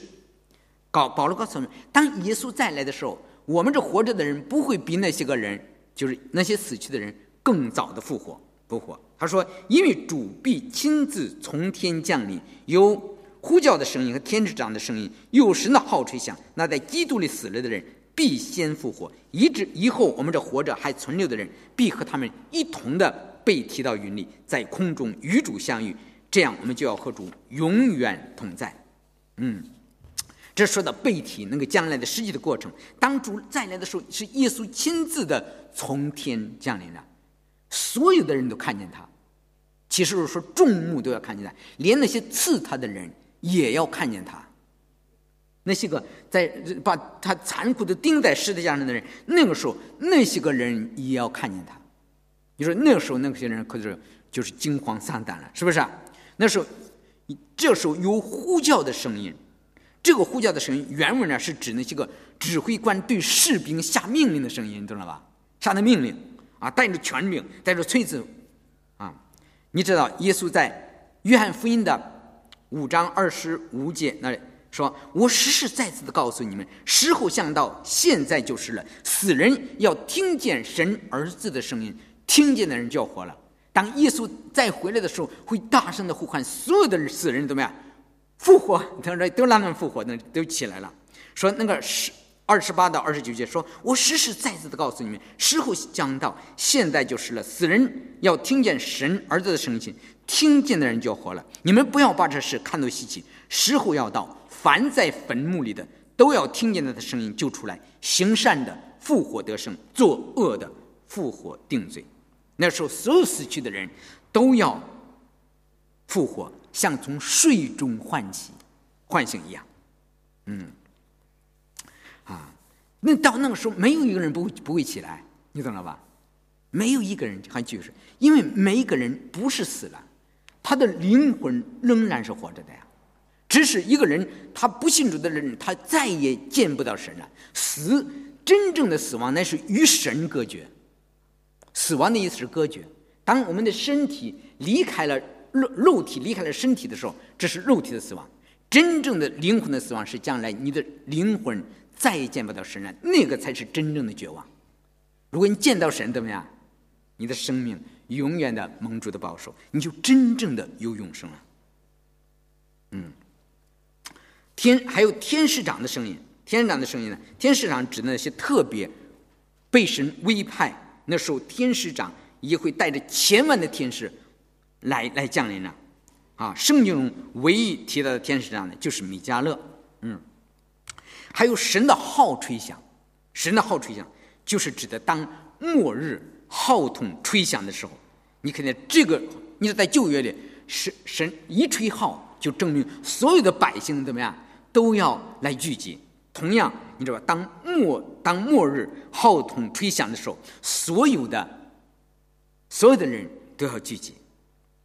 [0.89, 5.62] 告保罗告诉我们，当耶稣再来的时候，我们这活着的人不会比那些个人，
[5.93, 8.97] 就是那些死去的人更早的复活复活。
[9.17, 17.84] 他说，因为主必亲自从天降临，有呼叫的声音和天使长的声音，有神的号吹响，那在基督里死了的人。
[18.20, 23.10] 必先复活，以致以后我们这活着还存留的人，必和他们一同的
[23.46, 25.96] 被提到云里，在空中与主相遇。
[26.30, 28.76] 这样，我们就要和主永远同在。
[29.38, 29.64] 嗯，
[30.54, 32.70] 这说到背体那个将来的实际的过程。
[33.00, 37.02] 当主再来的时候，是耶稣亲自的从天降临了，
[37.70, 39.08] 所有的人都看见他。
[39.88, 44.46] 其实是说众目都要看见他，连那些刺他的人也要看见他。
[45.70, 46.48] 那些个在
[46.84, 51.80] 把他残酷的钉在十字架上的人，那个时候那些个人也要看见他。
[52.58, 53.96] 你说那个时候那些人可是
[54.32, 55.88] 就是惊慌丧胆了，是不是啊？
[56.38, 56.66] 那时候，
[57.56, 59.32] 这时候有呼叫的声音。
[60.02, 65.24] 这个呼叫的声音原文呢是指那些个指挥官对士兵下命令的声音，你懂了吧？
[65.60, 66.18] 下的命令
[66.58, 68.26] 啊，带着权柄，带着锤子
[68.98, 69.14] 啊。
[69.70, 72.02] 你知道耶稣在约翰福音的
[72.70, 74.40] 五章二十五节那里。
[74.72, 78.86] 说：“我实实在在的告诉你们，时候将到，现在就是了。
[79.04, 83.36] 死人要听见神儿子的声音，听见的人就要活了。
[83.74, 87.74] 当耶稣再回来的时候，会大声的呼唤，所有的死人怎么样？
[88.38, 88.78] 复活？
[89.02, 90.94] 他说都让他们复活，那都起来了。
[91.34, 92.12] 说那个十
[92.46, 97.42] 二十八到二十九节，说我实实在在的告诉你们，时候将到，现在就是了。
[97.42, 99.96] 死人要听见神儿子的声音，
[100.28, 101.44] 听见的人就要活了。
[101.64, 110.69] 你们不要把这事看作稀奇，时候要到。”凡在坟墓里的，都要听见他的声音就出来，行善的复活得生，作恶的
[111.08, 112.04] 复活定罪。
[112.58, 113.89] 那时候，所有死去的人
[114.34, 114.78] 都要
[116.08, 118.52] 复活，像从睡中唤起、
[119.06, 119.65] 唤醒一样。
[120.48, 120.69] 嗯，
[122.26, 122.52] 啊，
[123.00, 125.98] 那到那个时候，没有一个人不会不会起来，你懂了吧？
[126.69, 130.04] 没有一个人还就是，因为每一个人不是死了，
[130.62, 132.86] 他的灵魂仍然是活着的呀。
[133.50, 137.28] 只是一个人，他不信主的人，他再也见不到神了。
[137.54, 138.06] 死，
[138.46, 140.68] 真正的死亡乃是与神隔绝。
[141.74, 142.88] 死亡的意思是隔绝。
[143.26, 145.20] 当我们的身体离开了
[145.52, 148.30] 肉肉体，离开了身体的时候，这是肉体的死亡。
[148.70, 151.64] 真正的灵魂的死亡是将来你的灵魂
[151.96, 154.46] 再也见不到神了，那个才是真正的绝望。
[155.32, 156.46] 如果你见到神，怎么样？
[157.18, 161.44] 你的生命永远的蒙主的保守，你就真正的有永生了。
[162.92, 163.12] 嗯。
[164.60, 167.17] 天还有天使长的声音，天使长的声音呢？
[167.39, 168.89] 天使长指那些特别
[169.69, 174.12] 被神委派，那时候天使长也会带着千万的天使
[174.82, 175.74] 来来降临了。
[176.36, 179.58] 啊，圣经中唯一提到的天使长呢，就是米迦勒。
[180.02, 180.19] 嗯，
[181.34, 182.78] 还有神的号吹响，
[183.32, 184.06] 神的号吹响，
[184.45, 185.26] 就是指的当
[185.60, 187.93] 末日号筒吹响的时候，
[188.41, 189.22] 你看见这个，
[189.60, 190.36] 你在旧约里，
[190.67, 194.36] 神神一吹号，就证明所有的百姓怎么样？
[194.72, 196.00] 都要来聚集。
[196.32, 197.24] 同样，你知道吧？
[197.26, 201.46] 当末当末日号筒吹响的时候，所有的
[202.70, 203.28] 所有的人
[203.58, 204.14] 都要聚集。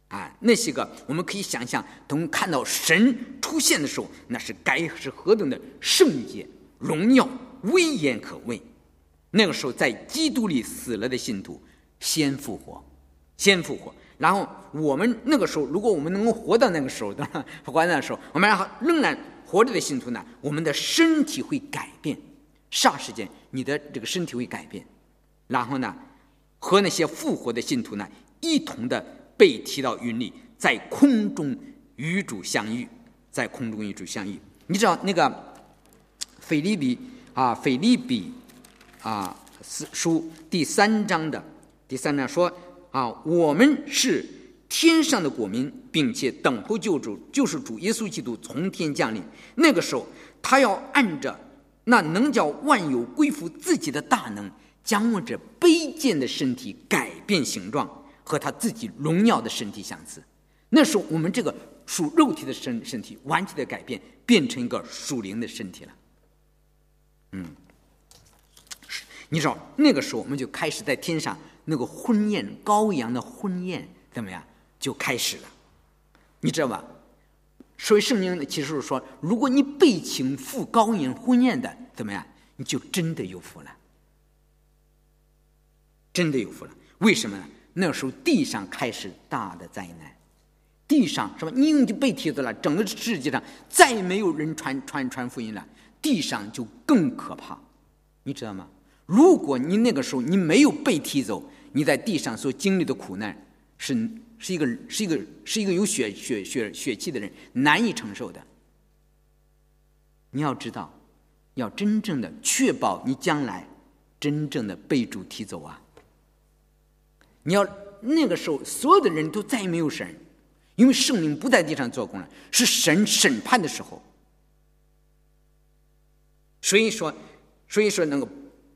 [0.09, 6.45] 啊，那些个我们可以想象，等看到神出现的时候，那是该是何等的圣洁、
[6.77, 7.27] 荣耀、
[7.63, 8.61] 威严可畏。
[9.31, 11.61] 那个时候，在基督里死了的信徒
[11.99, 12.83] 先复活，
[13.37, 13.93] 先复活。
[14.17, 17.13] 然后我们那个时候，如果我们能够活到那个时候，
[17.63, 19.17] 活到那时候，我们然后仍然。
[19.45, 22.17] 活着的信徒呢，我们的身体会改变，
[22.71, 24.85] 霎时间你的这个身体会改变，
[25.47, 25.95] 然后呢，
[26.59, 28.07] 和那些复活的信徒呢，
[28.41, 28.99] 一同的
[29.37, 31.55] 被提到云里，在空中
[31.95, 32.87] 与主相遇，
[33.31, 34.39] 在空中与主相遇。
[34.67, 35.53] 你知道那个
[36.39, 36.97] 腓利比
[37.33, 38.33] 啊，腓利比
[39.01, 41.43] 啊，书第三章的
[41.87, 42.51] 第三章说
[42.91, 44.25] 啊，我们是。
[44.77, 49.23] 天上的国民，并且等候救主，就是主耶稣基督从天降临。
[49.55, 50.05] 那个时候，
[50.41, 51.33] 他要按着
[51.85, 54.51] 那能叫万有归服自己的大能，
[54.83, 57.89] 将我这卑贱的身体改变形状，
[58.21, 60.21] 和他自己荣耀的身体相似。
[60.67, 65.91] 那时候，我们这个属肉体的身身体完全的改变，变成一个属灵的身体了。
[67.31, 67.45] 嗯，
[69.29, 74.43] 你知道，那个时候我们就开始在天上那个婚宴，羔羊的婚宴怎么样？
[74.79, 75.43] 就开始了，
[76.41, 76.83] 你知道吧？
[77.77, 82.25] 所以圣经的其实是说，如果你被请赴高音婚宴的，怎么样？
[82.55, 83.77] 你就真的有福了，
[86.13, 86.71] 真的有福了。
[86.99, 87.45] 为什么呢？
[87.73, 90.15] 那时候地上开始大的灾难，
[90.87, 91.51] 地上是吧？
[91.53, 95.67] 你已经被提走了，整个世界上再也没有人传传传福音了，
[96.01, 97.59] 地上就更可怕，
[98.23, 98.69] 你知道吗？
[99.05, 103.45] 如果你那个时候你没有被踢走，你在地上所经历的苦难
[103.77, 104.09] 是。
[104.37, 108.45] 是一个是一个是一个有血血血血气的人难以承受的。
[110.31, 110.93] 你要知道，
[111.53, 113.67] 要真正的确保你将来
[114.19, 115.81] 真正的被主提走啊！
[117.43, 117.65] 你要
[118.01, 120.13] 那个时候所有的人都再也没有神，
[120.75, 124.01] 因为圣灵不在地上做工了，是神审判的时候。
[126.61, 127.13] 所以说，
[127.69, 128.27] 所以说那个，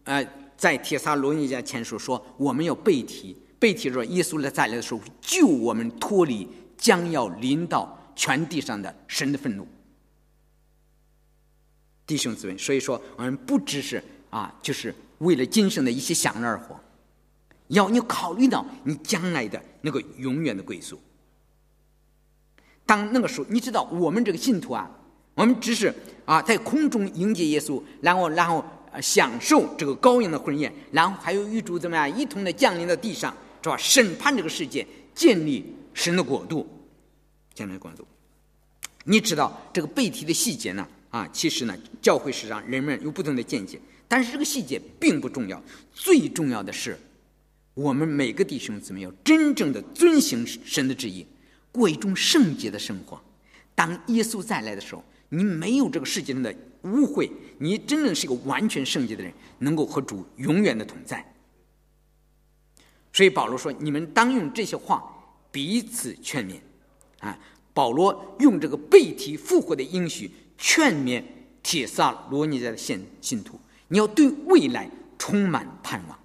[0.04, 9.68] 呃，在铁撒罗尼迦前书说，我们要背题，背题说耶稣来再来的时候，救我们脱离将要临到全地上的神的愤怒。
[12.08, 16.80] 弟兄姊妹，所以说我们不只是啊，就是为了今生的一些享乐而活，
[17.68, 21.00] 要你考虑到你将来的那个永远的归宿。
[22.86, 24.90] 当那个时候，你知道我们这个信徒啊。
[25.36, 25.94] 我们只是
[26.26, 28.62] 啊，在空中迎接耶稣，然后然后
[29.02, 33.78] 享受这个羔羊的婚宴，然后还有玉主怎么样一同的降临到地上，是吧？
[33.78, 36.68] 审判这个世界，建立神的国度，
[37.54, 38.06] 建立国度。
[39.06, 40.88] 你知道这个背题的细节呢？
[41.10, 46.98] 啊，其实呢，教会史上人们有不同的见解，但是这个细节并不重要，最重要的是，
[47.74, 51.26] 我们每个弟兄姊妹要真正的遵行神的旨意，
[51.72, 53.20] 过一种圣洁的生活。
[53.76, 55.04] 当耶稣再来的时候。
[55.32, 61.24] 你没有这个世界上的污秽，你真正是一个完全圣洁的人，能够和主永远的同在。
[63.12, 65.04] 所以保罗说：“你们当用这些话
[65.52, 66.56] 彼此劝勉。”
[67.20, 67.38] 啊，
[67.74, 71.22] 保罗用这个背题复活的应许劝勉
[71.62, 76.18] 铁萨罗尼迦的信信徒，你要对未来充满盼望。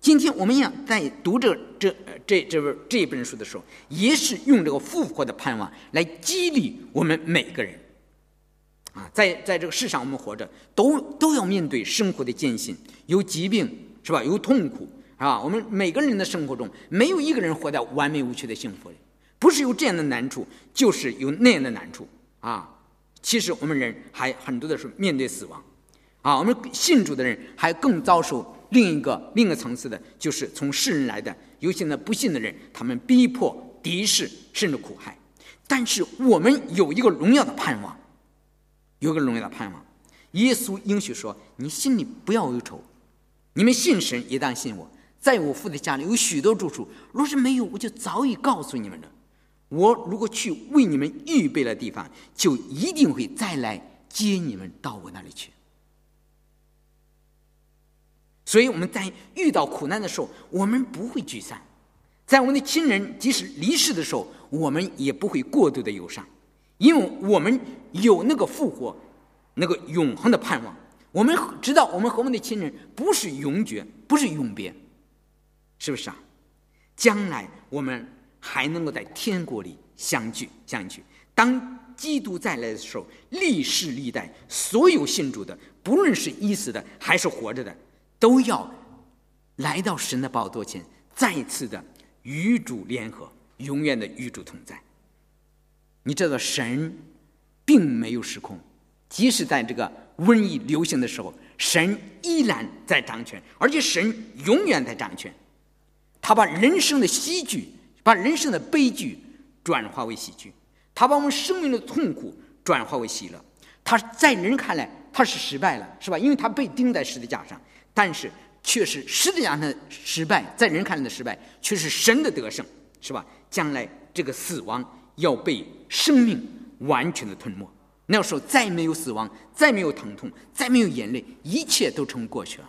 [0.00, 1.92] 今天我们要在读这这
[2.24, 7.76] 这这本这本书的时候，也是用这个复活的盼望来激励我们每个人。
[8.92, 13.68] 啊，在在这个世上，我们活着都都要面对生活的艰辛，有疾病
[14.04, 14.22] 是吧？
[14.22, 15.40] 有痛苦啊！
[15.40, 18.96] 我们每个人的生活中，没有一个人活在完美无缺的幸福里，
[19.38, 22.06] 不是有这样的难处，就是有那样的难处
[22.40, 22.68] 啊！
[23.22, 25.62] 其实我们人还很多的时候面对死亡
[26.22, 35.18] 啊，我们信主的人还更遭受另一个另一个层次的，就是从世人来的有些呢不信的人，他们逼迫、敌视甚至苦害，
[35.66, 37.96] 但是我们有一个荣耀的盼望。
[39.00, 39.86] 有个荣耀的盼望，
[40.32, 42.82] 耶稣应许说：“你心里不要忧愁，
[43.52, 44.90] 你们信神也当信我。
[45.18, 49.10] 在我父的家里有许多住处，若是没有，我就早已告诉你们了。
[49.68, 55.50] 我如果去为你们预备了地方，就一定会再来接你们到我那里去。
[58.44, 61.58] 所以我们在遇到苦难的时候，我们不会沮丧；
[62.24, 66.24] 在我们的亲人即使离世的时候，我们也不会过度的忧伤。”
[66.78, 67.58] 因为我们
[67.92, 68.94] 有那个复活、
[69.54, 70.76] 那个永恒的盼望，
[71.10, 74.72] 我们知道我们和我们的亲人不是永绝，不是永别，
[75.78, 76.16] 是不是啊？
[76.96, 78.06] 将来我们
[78.40, 81.02] 还能够在天国里相聚、相聚。
[81.34, 87.76] 当基督再来的时候，历世历代所有信主的，不论是已死的还是活着的，
[88.18, 88.74] 都要
[89.56, 90.82] 来到神的宝座前，
[91.14, 91.84] 再次的
[92.22, 94.80] 与主联合，永远的与主同在。
[96.02, 96.96] 你知道神
[97.64, 98.58] 并没有失控，
[99.08, 105.34] 即使在这个瘟疫流行的时候，神依然在掌权，而且神永远在掌权。
[106.26, 107.68] 他把人生的喜剧，
[108.02, 109.16] 把人生的悲剧
[109.62, 110.52] 转化为喜剧，
[110.92, 113.40] 他把我们生命的痛苦转化为喜乐。
[113.84, 116.18] 他在人看来他是失败了，是吧？
[116.18, 117.60] 因为他被钉在十字架上，
[117.94, 118.28] 但是
[118.60, 122.66] 却是十字架上的失败，在人看来的失败，却是神的得胜，
[123.00, 123.24] 是吧？
[123.48, 124.84] 将来这个死亡。
[125.14, 126.44] 要被生命
[126.80, 127.64] 完全的吞没，
[128.06, 132.68] 那时候再没有死亡，再没有疼痛，再没有眼泪，一切都成过去了。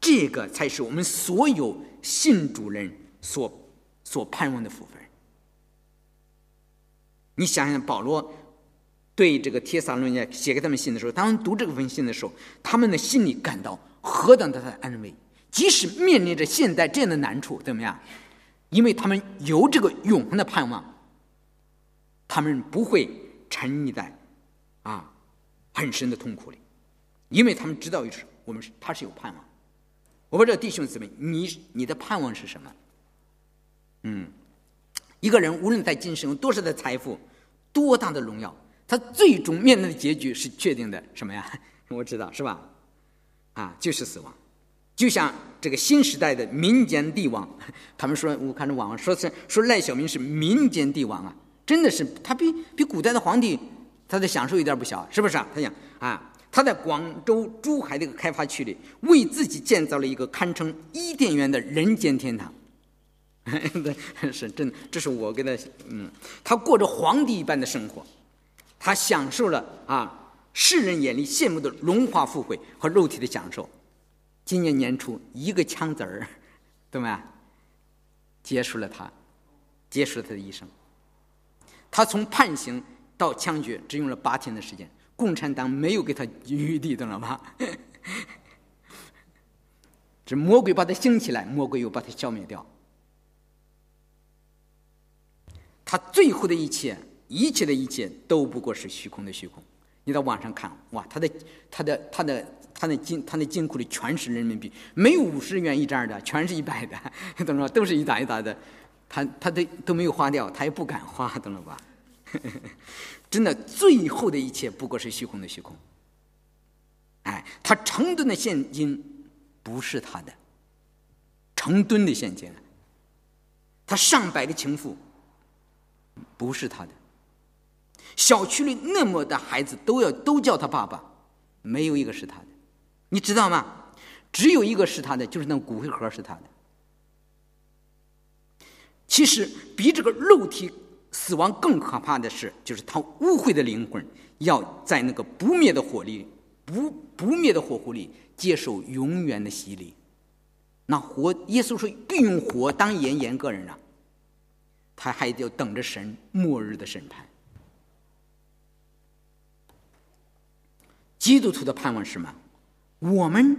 [0.00, 3.52] 这个才是我们所有信主人所
[4.04, 5.02] 所盼望的福分。
[7.34, 8.32] 你想想，保罗
[9.14, 12.32] 对这个帖撒罗尼迦写给他们信的时候，当读这个封信的时候，
[12.62, 15.14] 他们的心里感到何等的安慰，
[15.50, 17.98] 即使面临着现在这样的难处，怎么样？
[18.70, 20.84] 因为他们有这个永恒的盼望，
[22.26, 23.08] 他们不会
[23.48, 24.16] 沉溺在
[24.82, 25.12] 啊
[25.72, 26.58] 很深的痛苦里，
[27.28, 29.47] 因为他们知道一是我们是他是有盼望。
[30.30, 32.70] 我不知道弟兄姊妹，你你的盼望是什么？
[34.02, 34.28] 嗯，
[35.20, 37.18] 一个人无论在今生有多少的财富，
[37.72, 38.54] 多大的荣耀，
[38.86, 41.50] 他最终面对的结局是确定的什么呀？
[41.88, 42.60] 我知道是吧？
[43.54, 44.32] 啊，就是死亡。
[44.94, 47.48] 就像这个新时代的民间帝王，
[47.96, 51.34] 他们说，我看着网上说是说赖小民是民间帝王啊，
[51.64, 53.58] 真的是他比比古代的皇帝
[54.06, 55.48] 他的享受有点不小，是不是啊？
[55.54, 62.52] 他讲啊，他在广州珠海这个开发区里，为自己建造了一个堪称伊甸园的人间天堂，
[64.32, 66.10] 是真，这是我给他，嗯，
[66.42, 68.04] 他过着皇帝一般的生活，
[68.78, 73.68] 他享受了啊世人眼里羡慕的荣华富贵和肉体的享受。
[74.44, 76.26] 今年年初，一个枪子儿，
[76.90, 77.22] 怎么样？
[78.42, 79.12] 结束了他，
[79.90, 80.66] 结束了他的一生。
[81.90, 82.82] 他从判刑
[83.16, 87.54] 到枪决只用了八天的时间，共产党没有给他余地，懂了吧？
[90.24, 92.64] 这魔鬼把他兴起来，魔鬼又把他消灭掉。
[95.84, 96.96] 他最后的一切，
[97.26, 99.60] 一切的一切都不过是虚空的虚空。
[100.04, 101.28] 你到网上看，哇，他的
[101.68, 106.96] 他的他的他的金他的金库里全是人民币，没有五十元一张的，全是一百的，
[107.44, 107.74] 懂了吧？
[107.74, 108.56] 都是一沓一沓的，
[109.08, 111.76] 他他都都没有花掉，他也不敢花，懂了吧？
[113.30, 115.76] 真的，最后的一切不过是虚空的虚空。
[117.24, 119.28] 哎，他成吨的现金
[119.62, 120.32] 不是他的，
[121.56, 122.52] 成吨的现金，
[123.86, 124.96] 他上百个情妇。
[126.36, 126.90] 不是他的，
[128.16, 131.00] 小区里那么的孩子都要都叫他爸爸，
[131.62, 132.46] 没有一个是他的，
[133.10, 133.84] 你知道吗？
[134.32, 136.42] 只有一个是他的，就是那骨灰盒是他的。
[139.06, 140.72] 其实比这个肉体
[141.10, 144.04] 死亡更可怕的是，就是他污秽的灵魂
[144.38, 146.26] 要在那个不灭的火里、
[146.64, 149.94] 不不灭的火湖里接受永远的洗礼。
[150.86, 153.78] 那火，耶稣说必用火当盐盐个人啊。
[154.94, 157.24] 他还得等着神末日的审判。
[161.18, 162.34] 基督徒的盼望是什么？
[162.98, 163.56] 我们，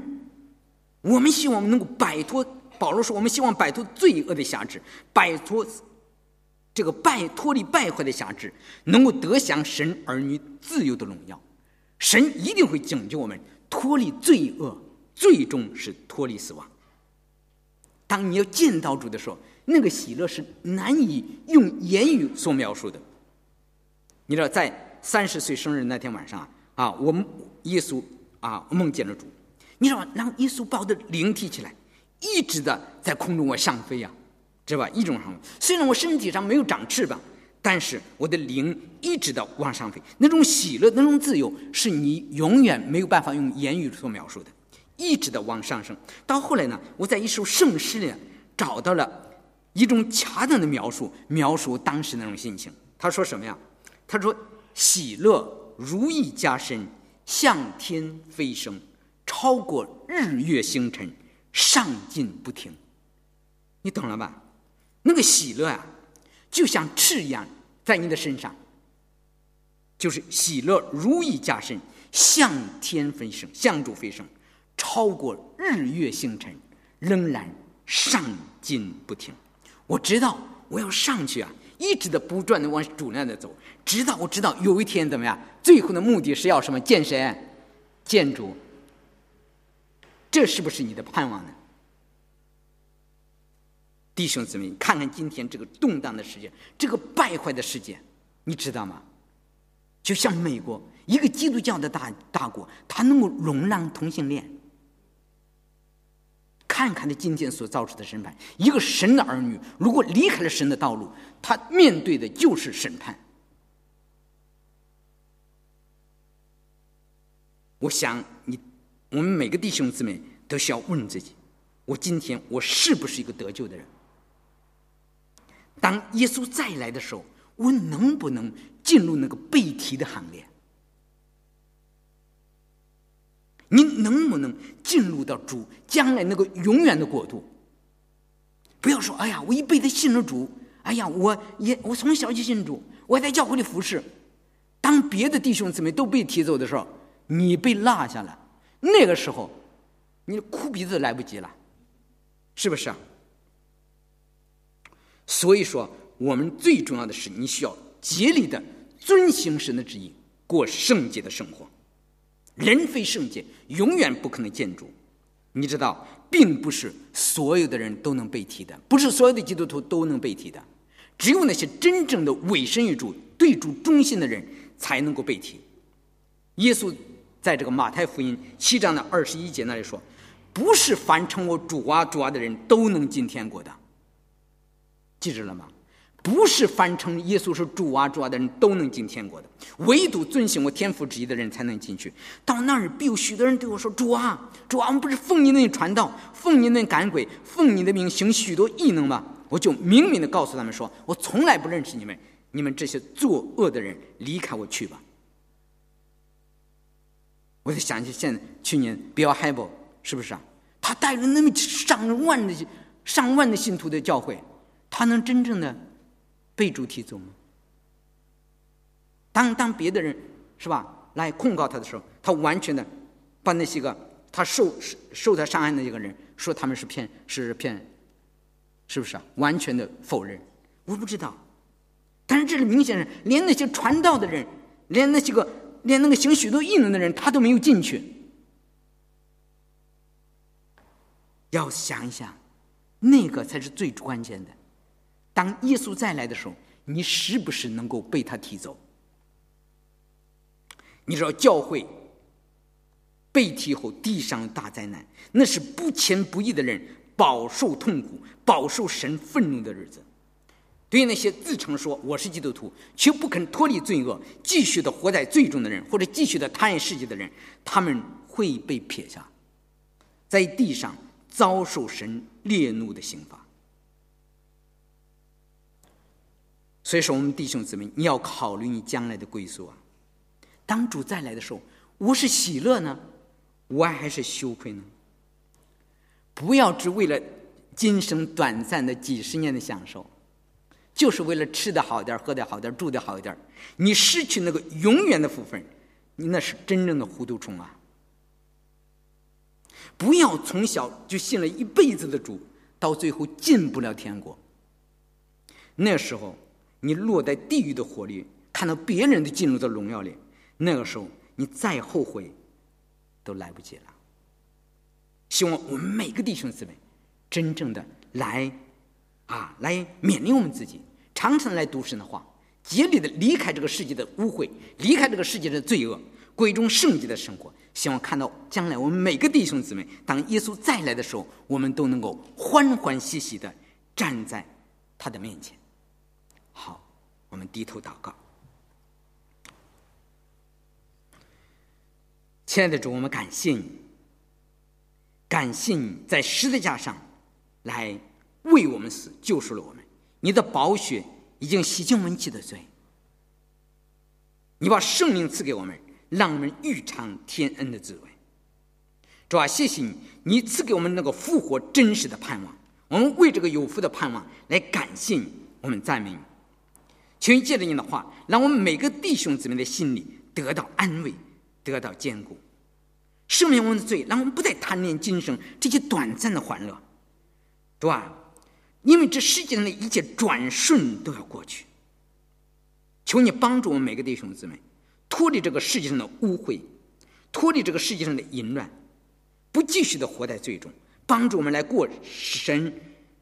[1.02, 2.46] 我们希望能够摆脱。
[2.78, 4.82] 保罗说：“我们希望摆脱罪恶的辖制，
[5.12, 5.66] 摆脱
[6.80, 8.54] 这个败脱离败坏的辖制，
[8.86, 11.38] 能够得享神儿女自由的荣耀。
[11.98, 13.38] 神一定会拯救我们，
[13.70, 14.82] 脱离罪恶，
[15.14, 16.66] 最终是脱离死亡。
[18.08, 19.38] 当你要见到主的时候。”
[19.72, 23.00] 那个喜乐是难以用言语所描述的。
[24.26, 27.24] 你知道，在三十岁生日那天晚上啊，啊我们
[27.64, 28.02] 耶稣
[28.40, 29.28] 啊梦见了主。
[29.78, 31.72] 你知道，让耶稣把我的灵提起来，
[32.20, 34.10] 一直的在空中往上飞呀，
[34.70, 34.90] 知道吧？
[34.94, 35.36] 一种上。
[35.60, 37.20] 虽然我身体上没有长翅膀，
[37.60, 40.00] 但是我的灵一直的往上飞。
[40.20, 44.52] 那种喜乐，那种自由，是你永远没有办法用言语所描述的，
[44.96, 45.98] 一直的往上升。
[46.28, 48.14] 到后来呢，我在一首圣诗里
[48.56, 49.26] 找到了。
[49.74, 52.72] 一种恰当的描述，描述当时那种心情。
[52.98, 53.58] 他说什么呀？
[54.08, 54.36] 他说
[54.74, 56.86] ：“喜乐如意加深，
[57.26, 58.80] 向天飞升，
[59.26, 61.10] 超过日月星辰，
[61.54, 62.72] 上进不停。”
[63.84, 64.42] 你懂了吧？
[65.10, 65.84] 那个喜乐啊，
[66.52, 67.44] 就像翅一样
[67.84, 68.56] 在你的身上，
[69.98, 71.80] 就是喜乐如意加深，
[72.12, 74.24] 向天飞升，向主飞升，
[74.78, 76.56] 超过日月星辰，
[77.00, 77.50] 仍然
[77.88, 78.24] 上
[78.62, 79.34] 进不停。
[79.88, 80.38] 我知道
[80.68, 81.50] 我要上去啊，
[81.80, 83.52] 一直的不断的往主那的走，
[83.84, 86.80] 直到我知道有一天怎么样，最后的目的是要什么？
[86.80, 87.36] 见谁？
[88.06, 88.56] 见主。
[90.30, 91.50] 这是不是你的盼望呢？
[94.20, 97.98] 弟兄姊妹，看看今天这个动荡的世界，这个败坏的世界，
[98.44, 99.02] 你知道吗？
[100.04, 104.46] 就像美国一个基督教的大大国，它能够容纳同性恋。
[106.68, 111.10] 看看他今天所造出的审判，一个神的儿女如果离开了神的道路，
[111.42, 113.18] 他面对的就是审判。
[117.78, 118.60] 我想你，
[119.12, 121.32] 我们每个弟兄姊妹都需要问自己：
[121.86, 123.86] 我今天我是不是一个得救的人？
[125.80, 127.24] 当耶稣再来的时候，
[127.56, 128.52] 我能不能
[128.84, 130.46] 进入那个被提的行列？
[133.70, 137.44] 你能不能进入到主将来那个永远的国度？
[138.82, 140.50] 不要说，哎呀，我一辈子信了主，
[140.84, 144.04] 哎呀，我也我从小就信主，我在教会里服侍。
[144.82, 146.88] 当别的弟兄姊妹都被提走的时候，
[147.28, 148.40] 你被落下了，
[148.80, 149.52] 那个时候，
[150.26, 151.52] 你哭鼻子来不及了，
[152.56, 152.92] 是不是？
[155.32, 158.62] 所以说，我们最重要的是，你需要竭力的
[159.00, 160.12] 遵行神的旨意，
[160.48, 161.70] 过圣洁的生活。
[162.56, 164.90] 人非圣洁，永远不可能见主。
[165.52, 170.60] 你知道，并不是所有的人都能被提的，不是所有的基督徒都能被提的，
[171.16, 174.44] 只有那些真正的委身于主、对主忠心的人
[174.80, 175.60] 才能够被提。
[176.56, 176.92] 耶稣
[177.40, 180.02] 在这个马太福音七章的二十一节那里说
[180.52, 183.72] ：“不是凡称我主啊主啊的人都能进天国的。”
[185.20, 185.68] 记住了吗？
[186.22, 189.48] 不是凡称耶稣是主啊主啊的人都能进天国的，
[189.78, 192.12] 唯独遵行我天父旨意的人才能进去。
[192.44, 202.16] 到那儿必有许多人对我说：“主啊主啊，我们不是奉你的名传道，奉你的赶鬼，奉你的名行许多异能吗？”我就明明的告诉他们说：“我从来不认识你们，
[202.52, 205.02] 你们这些作恶的人，离开我去吧。”
[207.64, 209.70] 我就想起现在去年 Bill Hybel
[210.04, 210.42] 是不是啊？
[210.82, 212.54] 他带了那么上万的
[213.06, 214.38] 上万的信徒的教会，
[214.90, 215.76] 他能真正的？
[216.56, 217.28] 被主提走吗？
[219.32, 220.14] 当当别的人
[220.58, 222.86] 是吧来控告他的时候，他完全的
[223.42, 223.96] 把那些个
[224.30, 224.74] 他受
[225.14, 227.90] 受他伤害的那个人说他们是骗是骗，
[228.90, 229.24] 是不是啊？
[229.36, 230.38] 完全的否认。
[230.84, 231.34] 我不知道，
[232.26, 234.46] 但是这里明显是连那些传道的人，
[234.90, 235.48] 连那些个
[235.84, 238.04] 连那个行许多异能的人，他都没有进去。
[241.52, 242.38] 要想一想，
[243.00, 244.52] 那个才是最关键的。
[245.34, 246.56] 当耶稣再来的时候，
[246.86, 248.78] 你是不是能够被他提走？
[251.06, 251.86] 你知道教会
[253.32, 256.82] 被提后，地上大灾难，那是不虔不义的人
[257.16, 260.04] 饱受痛苦、饱受神愤怒的日子。
[260.90, 267.32] 对于那些自称说我是基督徒，却不肯脱离罪恶、继续的活在罪中的人，或者继续的贪爱世界的人，
[267.64, 269.28] 他们会被撇下，
[270.28, 270.96] 在地上
[271.28, 273.46] 遭受神烈怒的刑罚。
[276.90, 279.78] 所以说，我们弟兄姊妹，你要考虑你将来的归宿啊。
[280.66, 281.62] 当主再来的时候，
[282.00, 282.98] 我是喜乐呢，
[283.68, 284.82] 我还是羞愧呢？
[286.34, 287.22] 不要只为了
[287.76, 290.04] 今生短暂的几十年的享受。
[290.96, 293.38] 就是为了吃的好点喝的好点住的好一点
[293.76, 295.64] 你失去那个永远的福分，
[296.16, 297.78] 你那是真正的糊涂虫啊！
[299.96, 302.42] 不要从小就信了一辈子的主，
[302.80, 304.36] 到最后进不了天国。
[305.76, 306.36] 那时候
[306.80, 310.16] 你落在地狱的火里，看到别人都进入到荣耀里，
[310.58, 312.32] 那个时候你再后悔
[313.24, 313.84] 都来不及了。
[315.30, 316.76] 希望我们每个弟兄姊妹
[317.30, 318.52] 真正的来
[319.28, 320.82] 啊，来勉励我们自己。
[321.14, 322.26] 常常来读神的话，
[322.64, 326.00] 竭力的离开这个世界的污秽，离开这个世界的罪恶，
[326.34, 327.54] 归中圣洁的生活。
[327.74, 333.54] 希望看到将来我们每个弟兄姊妹，当耶稣再来的时候，我们都能够欢欢喜喜的
[333.96, 334.46] 站在
[334.98, 335.56] 他的面前。
[336.52, 336.82] 好，
[337.30, 338.14] 我们低头祷告。
[342.46, 343.70] 亲爱的主，我们感谢你，
[345.28, 346.98] 感谢你在十字架上
[347.64, 347.96] 来
[348.44, 349.86] 为我们死，救赎了我们。
[350.20, 351.04] 你的宝血
[351.38, 352.66] 已经洗净我们的罪，
[354.58, 355.80] 你把生命赐给我们，
[356.10, 358.10] 让我们欲尝天恩的滋味。
[359.30, 362.58] 主啊，谢谢你，你赐给我们那个复活真实的盼望。
[362.88, 365.32] 我们为这个有福的盼望来感谢你，
[365.62, 366.18] 我们赞美你。
[367.20, 371.14] 请借着你的话，让我们每个弟兄姊妹的心里得到安慰，
[371.64, 372.38] 得到坚固，
[373.28, 376.82] 赦免我们的罪，让我们不再贪恋今生这些短暂的欢乐。
[377.80, 378.16] 对吧。
[378.84, 381.66] 因为这世界上的一切转瞬都要过去，
[383.06, 384.58] 求你帮助我们每个弟兄姊妹
[385.10, 386.62] 脱离这个世界上的污秽，
[387.30, 388.70] 脱离这个世界上的淫乱，
[389.52, 390.72] 不继续的活在罪中，
[391.06, 392.74] 帮助我们来过神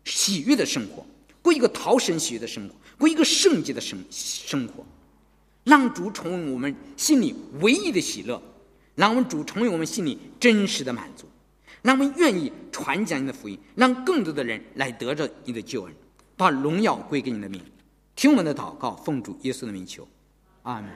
[0.06, 1.04] 喜悦的生活，
[1.48, 4.86] 过一个讨神喜悦的生活，过一个圣洁的生生活，
[5.64, 8.42] 让主成为我们心里唯一的喜乐，
[8.96, 11.26] 让我们主成为我们心里真实的满足。
[11.82, 15.94] 让我们愿意传讲你的福音，让更多的人来得着你的救恩，
[16.36, 17.62] 把荣耀归给你的名。
[18.14, 20.06] 听我们的祷告，奉主耶稣的名求，
[20.64, 20.92] 阿门。